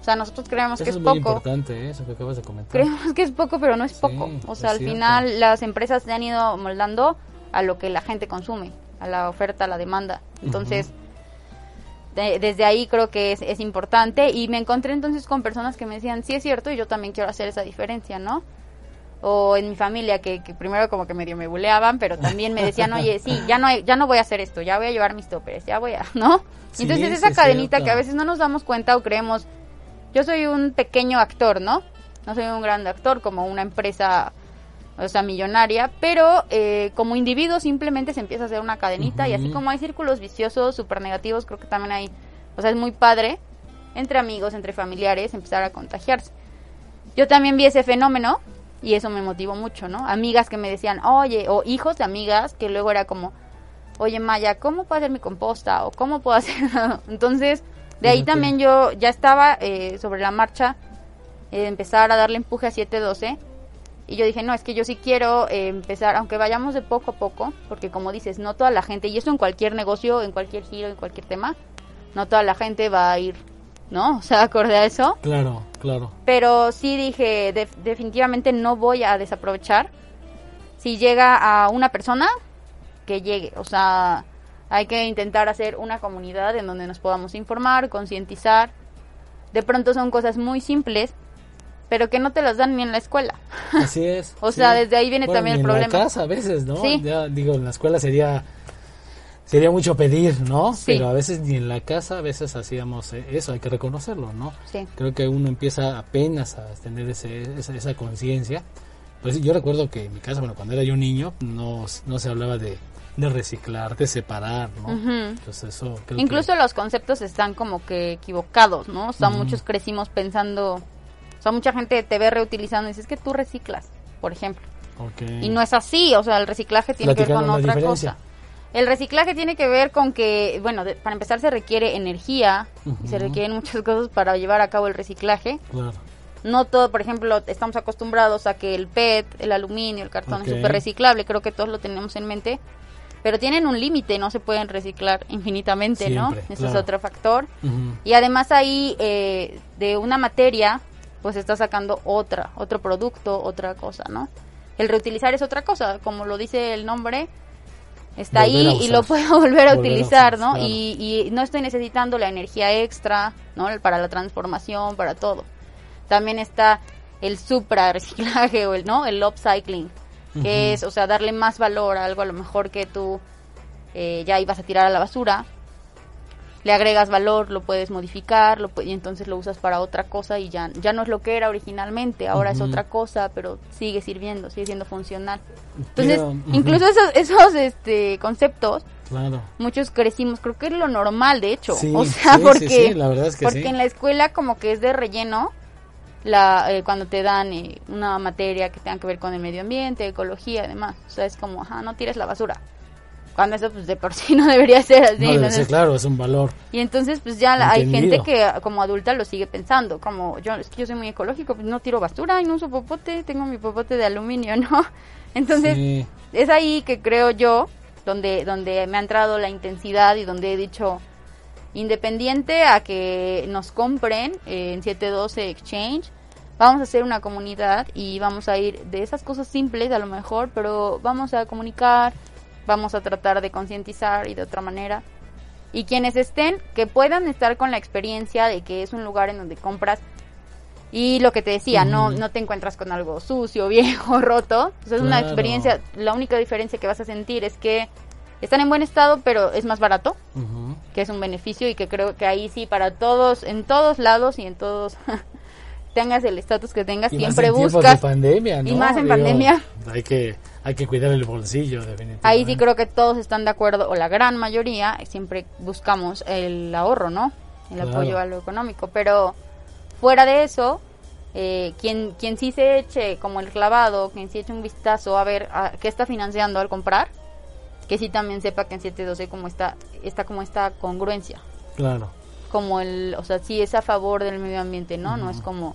[0.00, 1.16] O sea, nosotros creemos que es, poco.
[1.16, 1.90] importante, ¿eh?
[1.90, 2.72] eso que acabas de comentar.
[2.72, 4.30] Creemos que es poco, pero no es poco.
[4.46, 7.16] O sea, al final las empresas se han ido moldando
[7.52, 10.22] a lo que la gente consume, a la oferta, a la demanda.
[10.42, 10.90] Entonces,
[12.14, 15.96] desde ahí creo que es, es, importante y me encontré entonces con personas que me
[15.96, 18.42] decían, sí es cierto y yo también quiero hacer esa diferencia, ¿no?
[19.22, 22.92] O en mi familia que, primero como que medio me buleaban, pero también me decían,
[22.94, 25.28] oye, sí, ya no, ya no voy a hacer esto, ya voy a llevar mis
[25.28, 26.42] toppers, ya voy a, ¿no?
[26.78, 29.46] entonces esa cadenita que a veces no nos damos cuenta o creemos,
[30.14, 31.82] yo soy un pequeño actor, ¿no?
[32.26, 34.32] No soy un gran actor como una empresa
[34.98, 39.32] o sea, millonaria, pero eh, como individuo simplemente se empieza a hacer una cadenita y
[39.32, 42.10] así como hay círculos viciosos súper negativos, creo que también hay,
[42.56, 43.38] o sea, es muy padre
[43.94, 46.32] entre amigos, entre familiares, empezar a contagiarse.
[47.16, 48.40] Yo también vi ese fenómeno
[48.82, 50.06] y eso me motivó mucho, ¿no?
[50.06, 53.32] Amigas que me decían, oye, o hijos de amigas que luego era como,
[53.98, 55.86] oye Maya, ¿cómo puedo hacer mi composta?
[55.86, 56.54] O ¿cómo puedo hacer?
[57.08, 57.62] Entonces,
[58.00, 60.76] de ahí también yo ya estaba eh, sobre la marcha,
[61.52, 63.38] eh, empezar a darle empuje a 712
[64.10, 67.12] y yo dije, no, es que yo sí quiero eh, empezar, aunque vayamos de poco
[67.12, 70.32] a poco, porque como dices, no toda la gente, y eso en cualquier negocio, en
[70.32, 71.54] cualquier giro, en cualquier tema,
[72.16, 73.36] no toda la gente va a ir,
[73.88, 74.16] ¿no?
[74.18, 75.16] O sea, acorde a eso.
[75.22, 76.10] Claro, claro.
[76.24, 77.52] Pero sí dije,
[77.84, 79.90] definitivamente no voy a desaprovechar.
[80.76, 82.26] Si llega a una persona
[83.06, 83.52] que llegue.
[83.56, 84.24] O sea,
[84.70, 88.70] hay que intentar hacer una comunidad en donde nos podamos informar, concientizar.
[89.52, 91.12] De pronto son cosas muy simples,
[91.88, 93.34] pero que no te las dan ni en la escuela.
[93.72, 94.36] Así es.
[94.40, 95.86] o sea, desde ahí viene también el problema.
[95.86, 96.82] En la casa a veces, ¿no?
[97.02, 98.44] Ya, digo, en la escuela sería
[99.44, 100.72] sería mucho pedir, ¿no?
[100.86, 104.32] Pero a veces ni en la casa, a veces hacíamos eh, eso, hay que reconocerlo,
[104.32, 104.52] ¿no?
[104.70, 104.86] Sí.
[104.94, 108.62] Creo que uno empieza apenas a tener ese, esa, esa conciencia.
[109.20, 112.28] Pues yo recuerdo que en mi casa, bueno, cuando era yo niño, no, no se
[112.28, 112.78] hablaba de,
[113.20, 114.90] de reciclar, de separar, ¿no?
[114.90, 119.08] Entonces eso Incluso los conceptos están como que equivocados, ¿no?
[119.08, 123.08] O sea, muchos crecimos pensando, o sea, mucha gente te ve reutilizando y dices, es
[123.08, 123.88] que tú reciclas,
[124.20, 124.66] por ejemplo.
[125.40, 128.16] Y no es así, o sea, el reciclaje tiene que ver con otra cosa.
[128.72, 132.68] El reciclaje tiene que ver con que, bueno, para empezar se requiere energía
[133.02, 135.58] y se requieren muchas cosas para llevar a cabo el reciclaje.
[135.70, 135.92] Claro.
[136.42, 140.48] No todo, por ejemplo, estamos acostumbrados a que el PET, el aluminio, el cartón es
[140.48, 142.60] súper reciclable, creo que todos lo tenemos en mente,
[143.22, 146.34] pero tienen un límite, no se pueden reciclar infinitamente, ¿no?
[146.48, 147.46] Ese es otro factor.
[148.04, 150.80] Y además ahí eh, de una materia,
[151.22, 154.28] pues está sacando otra, otro producto, otra cosa, ¿no?
[154.78, 157.28] El reutilizar es otra cosa, como lo dice el nombre,
[158.16, 160.56] está ahí y lo puedo volver a utilizar, ¿no?
[160.56, 163.68] Y, y, no estoy necesitando la energía extra, ¿no?
[163.82, 165.44] Para la transformación, para todo.
[166.08, 166.80] También está
[167.20, 169.06] el supra reciclaje o el, ¿no?
[169.06, 169.90] El upcycling,
[170.42, 173.20] que es, o sea, darle más valor a algo a lo mejor que tú
[173.94, 175.44] eh, ya ibas a tirar a la basura,
[176.62, 180.50] le agregas valor, lo puedes modificar, lo y entonces lo usas para otra cosa y
[180.50, 184.50] ya, ya no es lo que era originalmente, ahora es otra cosa, pero sigue sirviendo,
[184.50, 185.40] sigue siendo funcional.
[185.78, 186.20] Entonces,
[186.52, 188.84] incluso esos, esos este, conceptos,
[189.58, 192.94] muchos crecimos, creo que es lo normal, de hecho, o sea, porque,
[193.40, 195.52] porque en la escuela como que es de relleno,
[196.24, 199.62] la eh, cuando te dan eh, una materia que tenga que ver con el medio
[199.62, 202.60] ambiente, ecología, además, o sea, es como, ajá, no tires la basura
[203.40, 205.26] cuando eso pues de por sí no debería ser así.
[205.26, 206.50] No, claro, es un valor.
[206.72, 210.68] Y entonces pues ya hay gente que como adulta lo sigue pensando, como yo es
[210.68, 213.56] que yo soy muy ecológico, pues no tiro basura y no uso popote, tengo mi
[213.56, 214.84] popote de aluminio, ¿no?
[215.34, 217.68] Entonces es ahí que creo yo
[218.04, 221.00] donde donde me ha entrado la intensidad y donde he dicho
[221.74, 226.10] independiente a que nos compren en 712 Exchange,
[226.58, 230.06] vamos a hacer una comunidad y vamos a ir de esas cosas simples a lo
[230.06, 232.12] mejor, pero vamos a comunicar,
[232.66, 235.02] vamos a tratar de concientizar y de otra manera.
[235.72, 239.38] Y quienes estén, que puedan estar con la experiencia de que es un lugar en
[239.38, 240.00] donde compras
[240.92, 244.72] y lo que te decía, no, no te encuentras con algo sucio, viejo, roto.
[244.80, 247.88] Pues es una experiencia, la única diferencia que vas a sentir es que
[248.40, 250.16] están en buen estado, pero es más barato,
[250.94, 254.38] que es un beneficio y que creo que ahí sí, para todos, en todos lados
[254.38, 254.96] y en todos,
[255.94, 258.00] tengas el estatus que tengas, siempre buscas.
[258.00, 259.62] pandemia, Y más en pandemia.
[259.92, 262.26] Hay que hay que cuidar el bolsillo, definitivamente.
[262.26, 266.74] Ahí sí creo que todos están de acuerdo, o la gran mayoría, siempre buscamos el
[266.74, 267.32] ahorro, ¿no?
[267.70, 268.88] El apoyo a lo económico.
[268.88, 269.34] Pero
[270.00, 270.80] fuera de eso,
[271.34, 275.24] eh, quien, quien sí se eche como el clavado, quien sí eche un vistazo a
[275.24, 277.08] ver a qué está financiando al comprar,
[277.90, 279.74] que sí también sepa que en 712 como está,
[280.04, 281.40] está como esta congruencia.
[281.74, 282.08] Claro.
[282.52, 285.16] Como el, o sea, sí es a favor del medio ambiente, ¿no?
[285.16, 285.74] No es como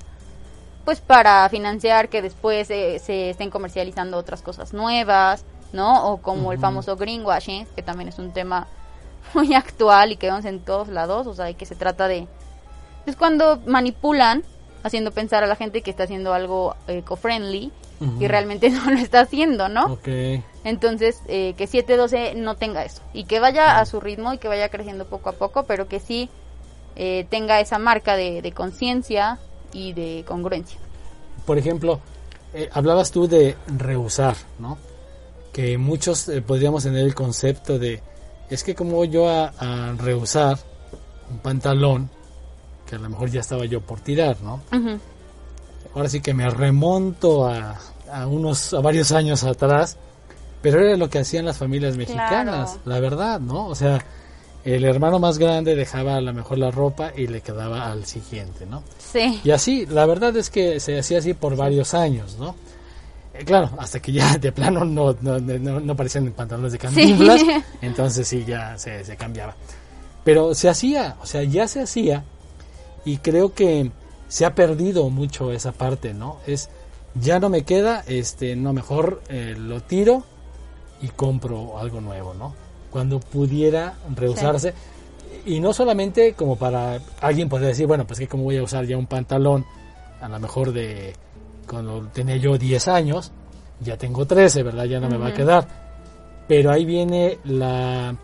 [0.86, 6.10] pues para financiar que después se estén comercializando otras cosas nuevas, ¿no?
[6.10, 8.68] O como el famoso greenwashing, que también es un tema
[9.34, 12.30] muy actual y que vemos en todos lados, o sea, que se trata de...
[13.06, 14.46] Es cuando manipulan,
[14.84, 17.74] haciendo pensar a la gente que está haciendo algo eco-friendly
[18.20, 20.00] y realmente no lo está haciendo, ¿no?
[20.64, 24.48] Entonces, eh, que 712 no tenga eso y que vaya a su ritmo y que
[24.48, 26.30] vaya creciendo poco a poco, pero que sí
[26.96, 29.40] eh, tenga esa marca de, de conciencia,
[29.76, 30.80] y de congruencia.
[31.46, 32.00] Por ejemplo,
[32.54, 34.78] eh, hablabas tú de rehusar, ¿no?
[35.52, 38.02] Que muchos eh, podríamos tener el concepto de,
[38.50, 40.58] es que como yo a, rehusar
[41.30, 42.10] un pantalón,
[42.88, 44.62] que a lo mejor ya estaba yo por tirar, ¿no?
[45.96, 47.80] Ahora sí que me remonto a,
[48.12, 49.98] a, unos, a varios años atrás,
[50.62, 53.68] pero era lo que hacían las familias mexicanas, la verdad, ¿no?
[53.68, 54.04] O sea,
[54.66, 58.66] el hermano más grande dejaba a lo mejor la ropa y le quedaba al siguiente,
[58.66, 58.84] ¿no?
[58.98, 59.40] Sí.
[59.44, 62.56] Y así, la verdad es que se hacía así por varios años, ¿no?
[63.34, 67.42] Eh, claro, hasta que ya de plano no, no, no, no parecían pantalones de cantinflas,
[67.82, 69.56] entonces sí, ya se, se cambiaba.
[70.24, 72.24] Pero se hacía, o sea, ya se hacía
[73.06, 73.92] y creo que
[74.28, 76.38] se ha perdido mucho esa parte, ¿no?
[76.48, 76.70] Es,
[77.16, 80.24] ya no me queda, este, no, mejor eh, lo tiro
[81.02, 82.66] y compro algo nuevo, ¿no?
[82.96, 84.74] cuando pudiera rehusarse.
[85.46, 88.86] Y no solamente como para alguien poder decir, bueno, pues que como voy a usar
[88.86, 89.66] ya un pantalón,
[90.22, 91.12] a lo mejor de
[91.68, 93.34] cuando tenía yo 10 años,
[93.82, 94.86] ya tengo 13, ¿verdad?
[94.86, 95.68] Ya no me va a quedar.
[96.48, 98.16] pero ahí viene la,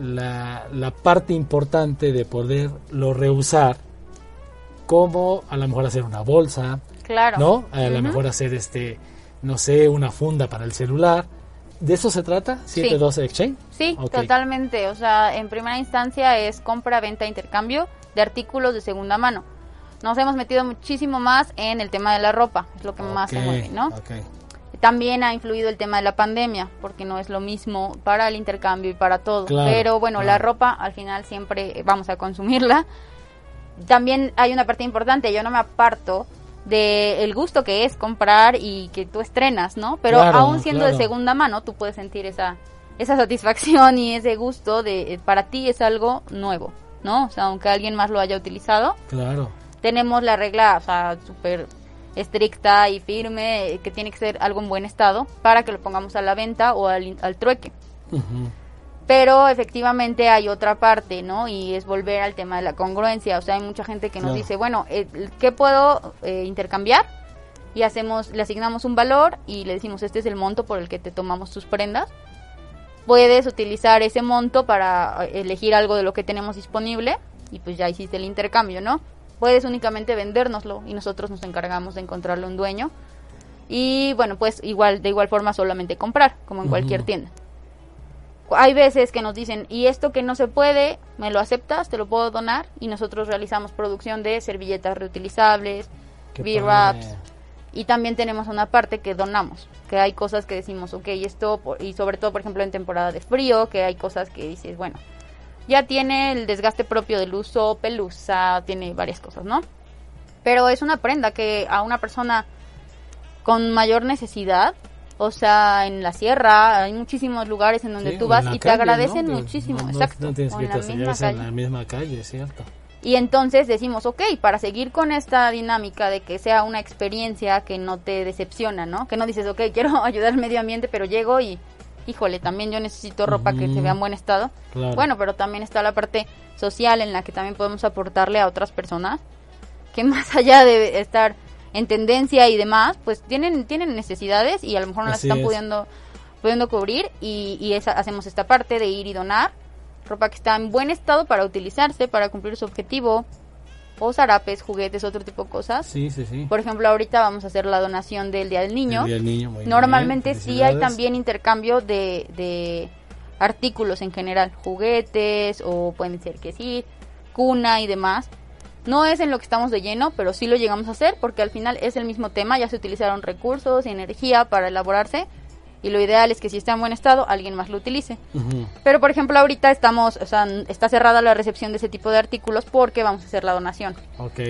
[0.00, 3.76] la, la parte importante de poderlo reusar,
[4.88, 7.36] como a lo mejor hacer una bolsa, Claro.
[7.38, 7.64] ¿no?
[7.72, 8.98] A lo mejor hacer este,
[9.42, 11.26] no sé, una funda para el celular.
[11.78, 12.58] ¿De eso se trata?
[12.64, 13.56] 712 Exchange.
[13.70, 14.88] Sí, totalmente.
[14.88, 19.44] O sea, en primera instancia es compra, venta, intercambio de artículos de segunda mano.
[20.02, 23.28] Nos hemos metido muchísimo más en el tema de la ropa, es lo que más
[23.28, 23.90] se mueve, ¿no?
[24.80, 28.36] También ha influido el tema de la pandemia, porque no es lo mismo para el
[28.36, 29.44] intercambio y para todo.
[29.44, 32.86] Claro, Pero bueno, la ropa al final siempre vamos a consumirla.
[33.86, 36.26] También hay una parte importante, yo no me aparto
[36.64, 39.98] del gusto que es comprar y que tú estrenas, ¿no?
[40.02, 40.96] Pero Claro, aún siendo claro.
[40.96, 42.56] de segunda mano, tú puedes sentir esa,
[42.98, 46.72] esa satisfacción y ese gusto de eh, para ti es algo nuevo,
[47.02, 47.26] ¿no?
[47.26, 49.48] O sea, aunque alguien más lo haya utilizado, Claro.
[49.80, 51.66] tenemos la regla, o sea, súper
[52.16, 55.78] estricta y firme, eh, que tiene que ser algo en buen estado para que lo
[55.80, 57.72] pongamos a la venta o al, al trueque.
[59.08, 61.48] Pero efectivamente hay otra parte, ¿no?
[61.48, 63.38] Y es volver al tema de la congruencia.
[63.38, 65.08] O sea, hay mucha gente que nos dice, bueno, eh,
[65.40, 67.06] ¿qué puedo eh, intercambiar?
[67.74, 70.90] Y hacemos, le asignamos un valor y le decimos, este es el monto por el
[70.90, 72.10] que te tomamos tus prendas.
[73.06, 77.16] Puedes utilizar ese monto para eh, elegir algo de lo que tenemos disponible
[77.50, 79.00] y pues ya hiciste el intercambio, ¿no?
[79.38, 82.90] Puedes únicamente vendérnoslo y nosotros nos encargamos de encontrarle un dueño.
[83.70, 87.30] Y bueno, pues igual, de igual forma solamente comprar, como en cualquier tienda
[88.50, 91.98] hay veces que nos dicen, y esto que no se puede, me lo aceptas, te
[91.98, 95.88] lo puedo donar, y nosotros realizamos producción de servilletas reutilizables,
[96.34, 97.16] padre.
[97.72, 101.92] y también tenemos una parte que donamos, que hay cosas que decimos, ok, esto, y
[101.92, 104.98] sobre todo, por ejemplo, en temporada de frío, que hay cosas que dices, bueno,
[105.68, 109.60] ya tiene el desgaste propio del uso, pelusa, tiene varias cosas, ¿no?
[110.42, 112.46] Pero es una prenda que a una persona
[113.42, 114.74] con mayor necesidad,
[115.18, 118.58] o sea, en la sierra, hay muchísimos lugares en donde Sí, tú vas y te
[118.60, 119.34] calle, agradecen ¿no?
[119.34, 120.26] Muchísimo, no- exacto.
[120.28, 121.44] No tienes que en la misma hallarse en calle.
[121.44, 122.62] la misma calle, ¿cierto?
[123.02, 127.78] Y entonces decimos, ok, para seguir con esta dinámica de que sea una experiencia que
[127.78, 129.06] no te decepciona, ¿no?
[129.08, 131.58] Que no dices, ok, quiero ayudar al medio ambiente, pero llego y,
[132.06, 134.50] híjole, también yo necesito ropa que se vea en buen estado.
[134.72, 134.94] Claro.
[134.94, 138.72] Bueno, pero también está la parte social en la que también podemos aportarle a otras
[138.72, 139.20] personas
[139.94, 141.34] que más allá de estar
[141.72, 145.28] en tendencia y demás, pues tienen tienen necesidades y a lo mejor no las Así
[145.28, 145.44] están es.
[145.44, 145.86] pudiendo
[146.42, 149.50] pudiendo cubrir y, y esa- hacemos esta parte de ir y donar
[150.06, 153.24] ropa que está en buen estado para utilizarse, para cumplir su objetivo,
[153.98, 155.84] o zarapes, juguetes, otro tipo de cosas.
[155.84, 156.46] Sí, sí, sí.
[156.48, 159.00] Por ejemplo, ahorita vamos a hacer la donación del Día del Niño.
[159.00, 162.88] El Día del Niño, muy Normalmente bien, sí hay también intercambio de, de
[163.40, 166.84] artículos en general, juguetes o pueden ser que sí,
[167.32, 168.28] cuna y demás.
[168.88, 171.42] No es en lo que estamos de lleno, pero sí lo llegamos a hacer porque
[171.42, 175.26] al final es el mismo tema, ya se utilizaron recursos y energía para elaborarse
[175.82, 178.16] y lo ideal es que si está en buen estado alguien más lo utilice.
[178.84, 182.16] Pero por ejemplo ahorita estamos, o sea, está cerrada la recepción de ese tipo de
[182.16, 183.94] artículos porque vamos a hacer la donación.
[184.16, 184.40] Ok.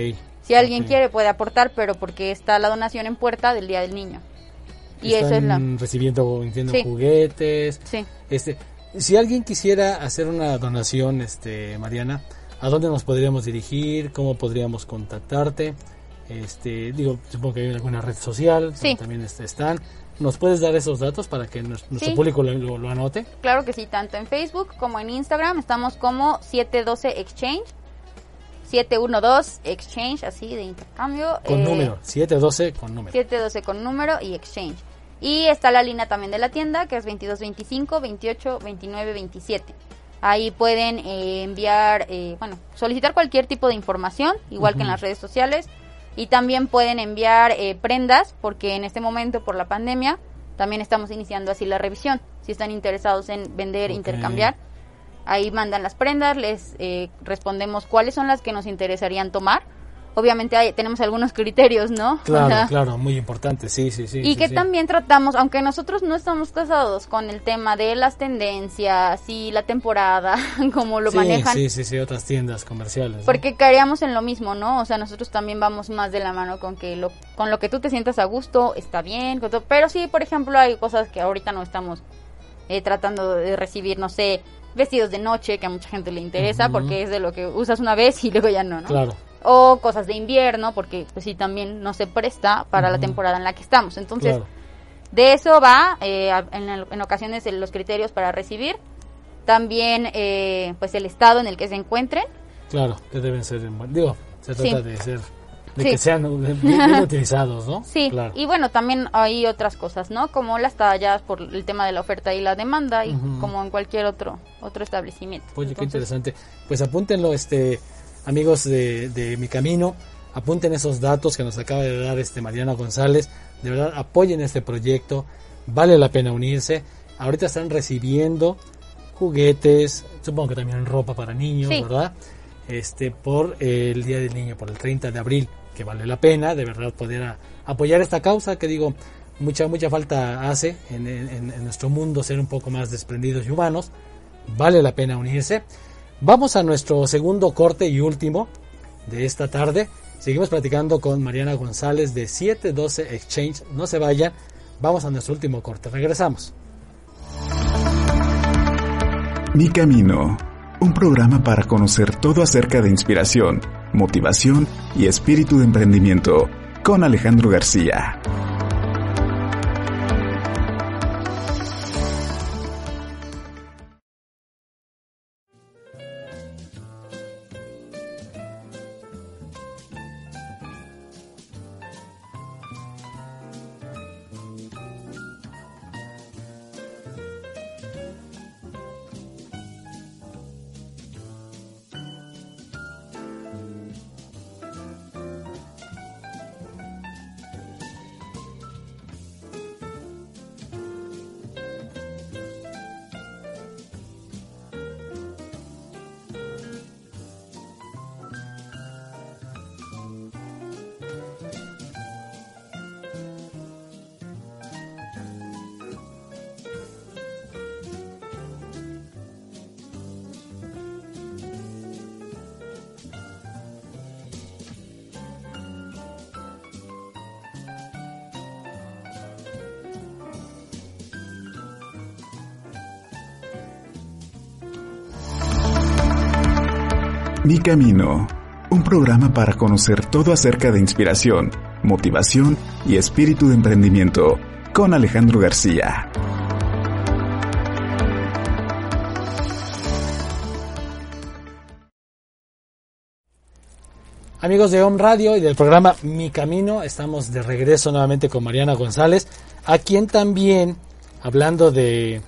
[0.42, 3.92] Si alguien quiere puede aportar, pero porque está la donación en puerta del Día del
[3.92, 4.20] Niño.
[5.02, 5.60] Y eso es la...
[5.78, 6.84] Recibiendo, entiendo, Sí.
[6.84, 7.80] juguetes.
[7.82, 8.06] Sí.
[8.30, 8.56] Este,
[8.96, 12.22] si alguien quisiera hacer una donación, este, Mariana,
[12.60, 14.12] ¿a dónde nos podríamos dirigir?
[14.12, 15.74] ¿Cómo podríamos contactarte?
[16.28, 18.94] Este, digo, supongo que hay alguna red social, Sí.
[18.96, 19.80] también están.
[20.20, 22.10] ¿Nos puedes dar esos datos para que nues- nuestro Sí.
[22.16, 23.24] público lo, lo- lo anote?
[23.40, 27.64] Claro que sí, tanto en Facebook como en Instagram estamos como 712 Exchange.
[28.68, 31.38] 712 Exchange, así de intercambio.
[31.46, 33.12] Con eh, número, 712 con número.
[33.12, 34.76] 712 con número y Exchange.
[35.20, 39.74] Y está la línea también de la tienda, que es 2225 28 29 27.
[40.20, 45.00] Ahí pueden eh, enviar, eh, bueno, solicitar cualquier tipo de información, igual que en las
[45.00, 45.68] redes sociales.
[46.16, 50.18] Y también pueden enviar eh, prendas, porque en este momento, por la pandemia,
[50.56, 52.20] también estamos iniciando así la revisión.
[52.42, 54.56] Si están interesados en vender, intercambiar,
[55.24, 59.62] ahí mandan las prendas, les eh, respondemos cuáles son las que nos interesarían tomar.
[60.14, 62.14] Obviamente hay- tenemos algunos criterios, ¿no?
[62.14, 64.18] O Claro, sea, claro, muy importante, sí, sí, sí.
[64.18, 64.54] y sí, que sí.
[64.54, 69.62] también tratamos, aunque nosotros no estamos casados con el tema de las tendencias y la
[69.62, 70.36] temporada,
[70.74, 73.18] como lo sí, manejan, Sí, sí, sí, otras tiendas comerciales.
[73.18, 73.22] ¿no?
[73.24, 74.80] porque caeríamos en lo mismo, ¿no?
[74.80, 77.68] O sea, nosotros también vamos más de la mano con que lo, con lo que
[77.68, 81.08] tú te sientas a gusto está bien, con todo- pero sí, por ejemplo, hay cosas
[81.10, 82.02] que ahorita no estamos
[82.68, 84.42] eh, tratando de recibir, no sé,
[84.74, 87.80] vestidos de noche que a mucha gente le interesa porque es de lo que usas
[87.80, 88.86] una vez y luego ya no, ¿no?
[88.88, 93.36] Claro, O cosas de invierno porque pues sí también no se presta para la temporada
[93.36, 93.96] en la que estamos.
[93.96, 94.46] Entonces, claro.
[95.12, 98.76] de eso va eh, en, en ocasiones los criterios para recibir.
[99.44, 102.24] También eh, pues el estado en el que se encuentren.
[102.70, 104.62] Claro, que deben ser, digo, se Sí.
[104.70, 105.20] trata de ser
[105.76, 106.22] de que sean
[106.62, 107.84] bien, utilizados, ¿no?
[107.84, 110.28] Sí, y bueno, también hay otras cosas, ¿no?
[110.28, 113.70] Como las tallas por el tema de la oferta y la demanda y como en
[113.70, 115.46] cualquier otro otro establecimiento.
[115.54, 116.34] Oye, qué interesante.
[116.66, 117.78] Pues apúntenlo, este
[118.28, 119.96] amigos de, de Mi Camino,
[120.34, 123.30] apunten esos datos que nos acaba de dar este Mariana González.
[123.62, 125.24] De verdad, apoyen este proyecto,
[125.66, 126.82] vale la pena unirse.
[127.18, 128.58] Ahorita están recibiendo
[129.14, 132.12] juguetes, supongo que también ropa para niños, ¿verdad?
[132.68, 135.48] Este, por el Día del Niño, por el 30 de abril
[135.78, 138.94] que vale la pena de verdad poder apoyar esta causa que digo
[139.38, 143.92] mucha mucha falta hace en, nuestro mundo ser un poco más desprendidos y humanos
[144.56, 145.62] vale la pena unirse
[146.20, 148.48] vamos a nuestro segundo corte y último
[149.06, 149.88] de esta tarde.
[150.18, 153.62] Seguimos platicando con Mariana González de 712 Exchange.
[153.72, 154.32] No se vayan
[154.80, 155.90] vamos a nuestro último corte.
[155.90, 156.54] Regresamos.
[159.54, 160.36] Mi Camino
[160.80, 163.60] un programa para conocer todo acerca de inspiración
[163.92, 166.48] motivación y espíritu de emprendimiento
[166.82, 168.20] con Alejandro García.
[237.48, 238.26] Mi Camino,
[238.68, 241.50] un programa para conocer todo acerca de inspiración,
[241.82, 244.38] motivación y espíritu de emprendimiento
[244.74, 246.10] con Alejandro García.
[254.42, 258.74] Amigos de Home Radio y del programa Mi Camino, estamos de regreso nuevamente con Mariana
[258.74, 259.26] González,
[259.64, 260.76] a quien también,
[261.22, 262.20] hablando de,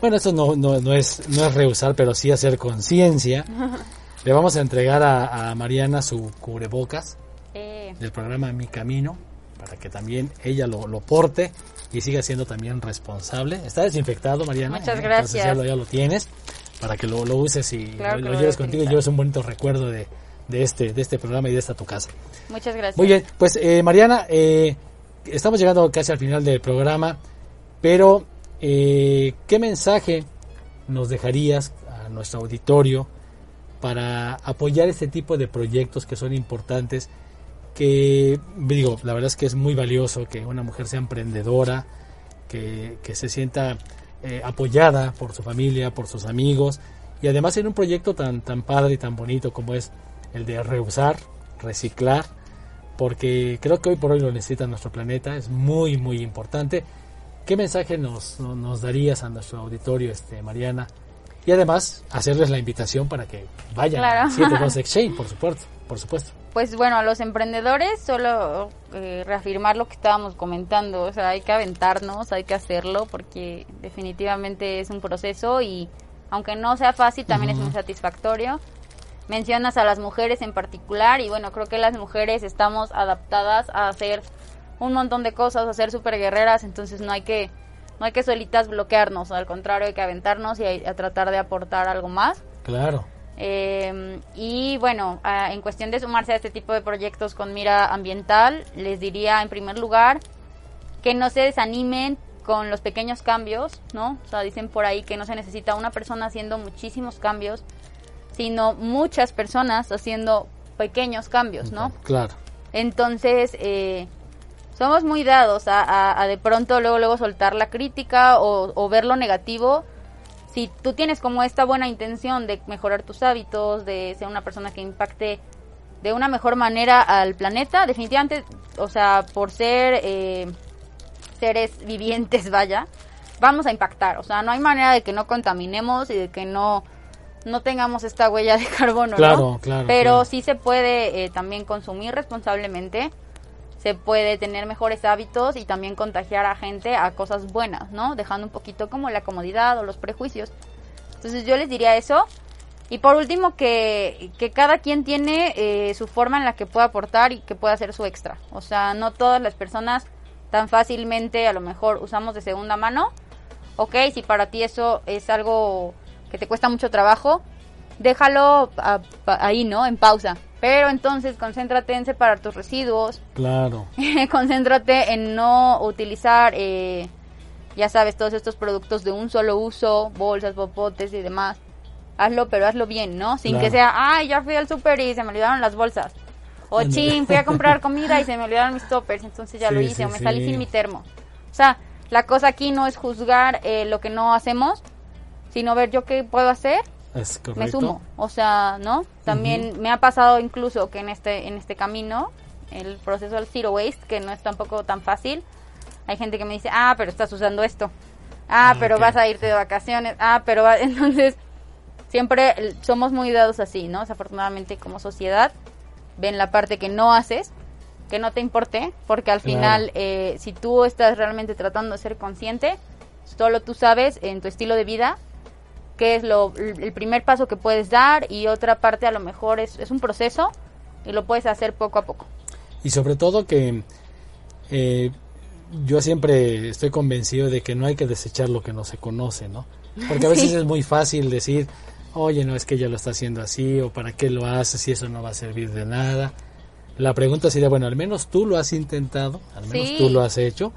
[0.00, 3.44] bueno, esto no, no, es, no es rehusar, pero sí hacer conciencia,
[4.24, 7.16] Le vamos a entregar a, Mariana su cubrebocas
[7.54, 7.92] eh.
[7.98, 9.18] del programa Mi Camino
[9.58, 11.50] para que también ella lo, porte
[11.92, 13.60] y siga siendo también responsable.
[13.66, 14.78] Está desinfectado, Mariana.
[14.78, 15.44] Muchas gracias.
[15.44, 16.28] Ya lo, ya lo, tienes
[16.80, 20.06] para que lo, uses y lo, lleves contigo y lleves un bonito recuerdo de,
[20.52, 22.10] este, de este programa y de esta tu casa.
[22.48, 22.96] Muchas gracias.
[22.96, 24.76] Muy bien, pues eh, Mariana, eh,
[25.26, 27.18] estamos llegando casi al final del programa,
[27.80, 28.24] pero
[28.60, 30.24] ¿qué mensaje
[30.86, 33.08] nos dejarías a nuestro auditorio?
[33.82, 37.10] Para apoyar este tipo de proyectos que son importantes,
[37.74, 41.84] que digo, la verdad es que es muy valioso que una mujer sea emprendedora,
[42.48, 43.76] que, se sienta
[44.22, 46.78] eh, apoyada por su familia, por sus amigos,
[47.20, 49.90] y además en un proyecto tan, tan padre y tan bonito como es
[50.32, 51.16] el de reusar,
[51.60, 52.24] reciclar,
[52.96, 56.84] porque creo que hoy por hoy lo necesita nuestro planeta, es muy, muy importante.
[57.44, 60.86] ¿Qué mensaje nos, nos darías a nuestro auditorio, este, Mariana,
[61.44, 66.30] y además hacerles la invitación para que vayan a 72 Exchange, por supuesto, por supuesto.
[66.52, 71.40] Pues bueno, a los emprendedores solo eh, reafirmar lo que estábamos comentando, o sea, hay
[71.40, 75.88] que aventarnos, hay que hacerlo porque definitivamente es un proceso y
[76.30, 78.60] aunque no sea fácil, también es muy satisfactorio.
[79.28, 83.88] Mencionas a las mujeres en particular y bueno, creo que las mujeres estamos adaptadas a
[83.88, 84.22] hacer
[84.78, 87.50] un montón de cosas, a ser súper guerreras, entonces no hay que
[87.98, 91.88] no hay que solitas bloquearnos, al contrario, hay que aventarnos y a, tratar de aportar
[91.88, 92.42] algo más.
[92.62, 93.04] Claro.
[93.36, 98.64] Eh, y bueno, en cuestión de sumarse a este tipo de proyectos con mira ambiental,
[98.76, 100.20] les diría en primer lugar
[101.02, 104.18] que no se desanimen con los pequeños cambios, ¿no?
[104.24, 107.64] O sea, dicen por ahí que no se necesita una persona haciendo muchísimos cambios,
[108.32, 111.92] sino muchas personas haciendo pequeños cambios, ¿no?
[112.02, 112.34] Claro.
[112.72, 114.08] Entonces, eh,
[114.82, 119.84] somos muy dados a, de pronto luego luego soltar la crítica o, ver lo negativo.
[120.52, 124.72] Si tú tienes como esta buena intención de mejorar tus hábitos de ser una persona
[124.72, 125.38] que impacte
[126.02, 128.44] de una mejor manera al planeta definitivamente
[128.76, 130.50] o sea por ser eh,
[131.38, 132.88] seres vivientes vaya
[133.38, 134.18] vamos a impactar.
[134.18, 136.82] O sea no hay manera de que no contaminemos y de que no
[137.44, 139.58] no tengamos esta huella de carbono, claro, ¿no?
[139.60, 143.12] Claro, Pero sí se puede eh, también consumir responsablemente,
[143.82, 148.14] se puede tener mejores hábitos y también contagiar a gente a cosas buenas, ¿no?
[148.14, 150.52] Dejando un poquito como la comodidad o los prejuicios.
[151.16, 152.26] Entonces yo les diría eso.
[152.90, 156.86] Y por último, que, que cada quien tiene eh, su forma en la que puede
[156.86, 158.36] aportar y que puede hacer su extra.
[158.52, 160.06] O sea, no todas las personas
[160.50, 163.08] tan fácilmente a lo mejor usamos de segunda mano.
[163.74, 165.94] Ok, si para ti eso es algo
[166.30, 167.42] que te cuesta mucho trabajo,
[167.98, 168.70] déjalo
[169.26, 169.86] ahí, ¿no?
[169.86, 170.36] En pausa.
[170.60, 173.20] Pero entonces concéntrate en separar tus residuos.
[173.34, 173.86] Claro.
[174.30, 177.08] concéntrate en no utilizar, eh,
[177.76, 181.58] ya sabes, todos estos productos de un solo uso, bolsas, popotes y demás
[182.16, 183.38] hazlo, pero hazlo bien, ¿no?
[183.38, 186.12] Sin que sea, ay, ya fui al súper y se me olvidaron las bolsas.
[186.68, 189.80] O chin, fui a comprar comida y se me olvidaron mis toppers, entonces ya lo
[189.80, 191.04] hice, o me salí sin mi termo.
[191.50, 191.78] O sea,
[192.10, 194.82] la cosa aquí no es juzgar eh, lo que no hacemos,
[195.50, 196.80] sino ver yo qué puedo hacer.
[197.56, 199.04] Me sumo, o sea, ¿no?
[199.24, 202.32] También me ha pasado incluso que en este en este camino
[202.70, 205.42] el proceso del zero waste, que no es tampoco tan fácil.
[206.06, 207.90] Hay gente que me dice, "Ah, pero estás usando esto."
[208.48, 210.16] Ah, ah pero vas a irte de vacaciones.
[210.18, 211.36] Ah, pero entonces
[212.08, 214.00] siempre somos muy dados así, ¿no?
[214.00, 215.52] Desafortunadamente como sociedad
[216.16, 217.50] ven la parte que no haces,
[218.10, 222.16] que no te importe, porque al final eh, si tú estás realmente tratando de ser
[222.16, 222.78] consciente,
[223.24, 225.18] solo tú sabes en tu estilo de vida
[226.02, 229.60] qué es lo, el primer paso que puedes dar y otra parte a lo mejor
[229.60, 230.50] es, es un proceso
[231.06, 232.26] y lo puedes hacer poco a poco.
[232.82, 233.84] Y sobre todo que
[234.72, 235.12] eh,
[235.86, 239.48] yo siempre estoy convencido de que no hay que desechar lo que no se conoce,
[239.48, 239.64] ¿no?
[240.08, 241.68] Porque a veces es muy fácil decir,
[242.14, 244.90] oye, no es que ella lo está haciendo así, o para qué lo hace si
[244.90, 246.32] eso no va a servir de nada.
[246.98, 250.36] La pregunta sería, bueno, al menos tú lo has intentado, al menos tú lo has
[250.36, 250.72] hecho,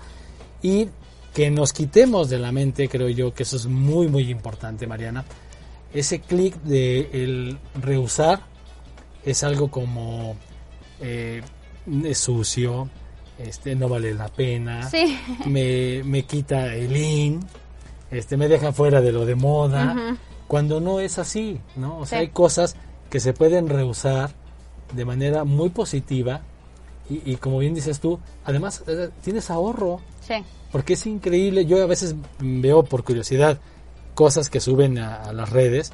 [0.61, 0.89] y
[1.35, 5.25] que nos quitemos de la mente, creo yo, que eso es muy, muy importante, Mariana,
[5.93, 8.39] ese clic de el rehusar
[9.25, 10.37] es algo como
[11.01, 11.41] eh,
[12.05, 12.89] es sucio,
[13.37, 14.89] este no vale la pena,
[15.45, 17.41] me, me quita el in,
[18.11, 20.17] este me deja fuera de lo de moda
[20.47, 21.97] cuando no es así, ¿no?
[21.97, 22.77] O sea, hay cosas
[23.09, 24.29] que se pueden rehusar
[24.93, 26.43] de manera muy positiva
[27.07, 30.01] y, como bien dices tú, además eh, tienes ahorro.
[30.21, 30.35] Sí.
[30.71, 33.59] Porque es increíble, yo a veces veo por curiosidad
[34.15, 35.91] cosas que suben a, las redes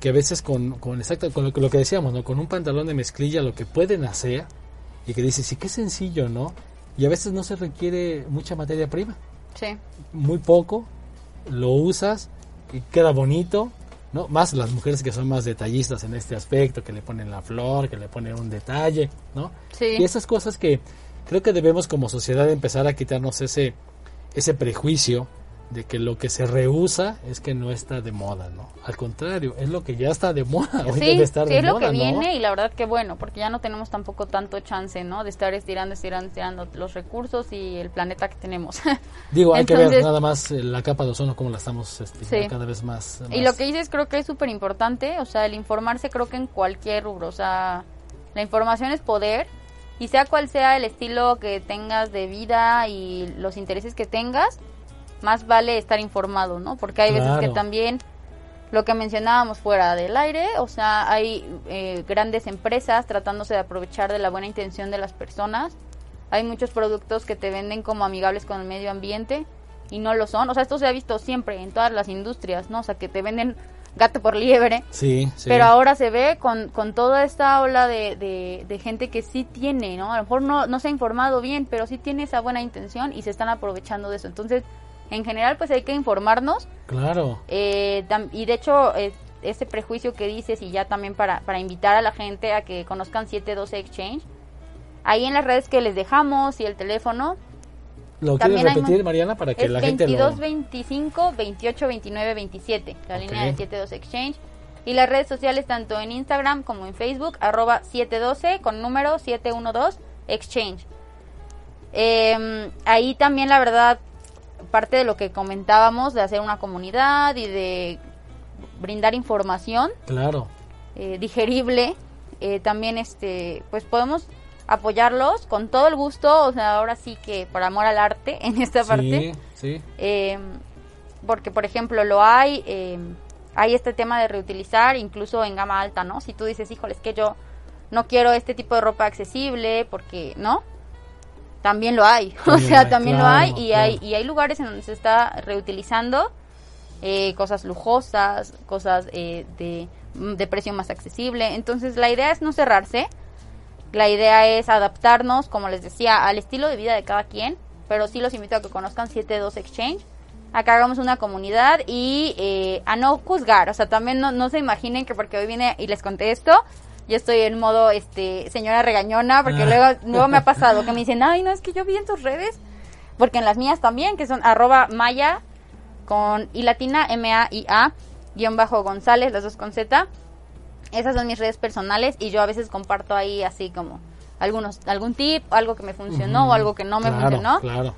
[0.00, 2.22] que a veces con, con exacto con lo, lo, que decíamos, ¿no?
[2.22, 4.44] Con un pantalón de mezclilla lo que pueden hacer
[5.06, 6.52] y que dices, sí, qué sencillo, ¿no?
[6.98, 9.16] Y a veces no se requiere mucha materia prima.
[9.54, 9.78] Sí.
[10.12, 10.84] Muy poco,
[11.50, 12.28] lo usas
[12.72, 13.72] y queda bonito,
[14.12, 14.28] ¿no?
[14.28, 17.88] Más las mujeres que son más detallistas en este aspecto, que le ponen la flor,
[17.88, 19.50] que le ponen un detalle, ¿no?
[19.72, 19.96] Sí.
[19.98, 20.80] Y esas cosas que
[21.28, 23.74] creo que debemos como sociedad empezar a quitarnos ese,
[24.34, 25.26] ese prejuicio
[25.70, 28.68] de que lo que se rehúsa es que no está de moda, ¿no?
[28.84, 30.84] Al contrario, es lo que ya está de moda.
[30.86, 33.50] Hoy sí, estar sí, es lo que viene y la verdad que bueno, porque ya
[33.50, 35.24] no tenemos tampoco tanto chance, ¿no?
[35.24, 38.80] De estar estirando, estirando, estirando los recursos y el planeta que tenemos.
[39.32, 42.48] Digo, hay que ver nada más eh, la capa de ozono como la estamos estirando
[42.48, 45.54] cada vez más, Y lo que dices creo que es súper importante, o sea, el
[45.54, 47.84] informarse creo que en cualquier rubro, o sea,
[48.34, 49.48] la información es poder
[49.98, 54.58] y sea cual sea el estilo que tengas de vida y los intereses que tengas,
[55.22, 56.76] más vale estar informado, ¿no?
[56.76, 57.98] Porque hay veces que también
[58.70, 64.12] lo que mencionábamos fuera del aire, o sea, hay eh, grandes empresas tratándose de aprovechar
[64.12, 65.76] de la buena intención de las personas.
[66.30, 69.46] Hay muchos productos que te venden como amigables con el medio ambiente
[69.90, 70.50] y no lo son.
[70.50, 72.80] O sea, esto se ha visto siempre en todas las industrias, ¿no?
[72.80, 73.56] O sea, que te venden
[73.94, 74.82] gato por liebre.
[74.90, 75.48] Sí, sí.
[75.48, 79.44] Pero ahora se ve con, con toda esta ola de, de, de, gente que sí
[79.44, 80.12] tiene, ¿no?
[80.12, 83.12] A lo mejor no, no se ha informado bien, pero sí tiene esa buena intención
[83.12, 84.26] y se están aprovechando de eso.
[84.26, 84.64] Entonces,
[85.10, 86.68] en general pues hay que informarnos.
[86.86, 87.40] Claro.
[87.48, 91.96] Eh, y de hecho eh, ese prejuicio que dices y ya también para, para invitar
[91.96, 94.22] a la gente a que conozcan 712 Exchange,
[95.04, 97.36] ahí en las redes que les dejamos y el teléfono.
[98.20, 100.34] ¿Lo quieres repetir, Mariana, para que la gente lo...
[100.34, 104.36] 25 28 29 27, la línea de 712 Exchange.
[104.86, 109.98] Y las redes sociales tanto en Instagram como en Facebook, arroba 712 con número 712
[110.28, 110.86] Exchange.
[111.92, 113.98] Eh, ahí también la verdad
[114.66, 117.98] parte de lo que comentábamos de hacer una comunidad y de
[118.80, 120.48] brindar información claro.
[120.94, 121.94] eh, digerible
[122.40, 124.26] eh, también este pues podemos
[124.66, 128.60] apoyarlos con todo el gusto o sea ahora sí que por amor al arte en
[128.60, 129.32] esta parte.
[129.54, 129.80] sí.
[129.98, 130.38] Eh,
[131.26, 132.62] porque por ejemplo lo hay
[133.54, 137.00] hay este tema de reutilizar incluso en gama alta no si tú dices híjole es
[137.00, 137.34] que yo
[137.90, 140.62] no quiero este tipo de ropa accesible porque no
[141.66, 144.82] también lo hay, o sea, también lo hay y hay y hay lugares en donde
[144.82, 146.30] se está reutilizando
[147.02, 151.56] eh, cosas lujosas, cosas eh, de, de precio más accesible.
[151.56, 153.08] Entonces la idea es no cerrarse,
[153.92, 157.56] la idea es adaptarnos, como les decía, al estilo de vida de cada quien,
[157.88, 160.04] pero sí los invito a que conozcan 72 Exchange,
[160.52, 164.50] a que hagamos una comunidad y eh, a no juzgar, o sea, también no, no
[164.50, 166.52] se imaginen que porque hoy vine y les conté esto,
[167.08, 169.66] yo estoy en modo este señora regañona, porque Ah.
[169.66, 172.04] luego, luego me ha pasado que me dicen, ay, no, es que yo vi en
[172.06, 172.58] tus redes,
[173.18, 175.40] porque en las mías también, que son arroba maya
[176.06, 177.92] con y latina M A I A
[178.34, 180.06] guion bajo González, las dos con Z.
[180.92, 183.98] Esas son mis redes personales y yo a veces comparto ahí así como
[184.38, 187.60] algunos algún tip, algo que me funcionó o algo que no me Claro, funcionó.
[187.60, 187.94] Claro.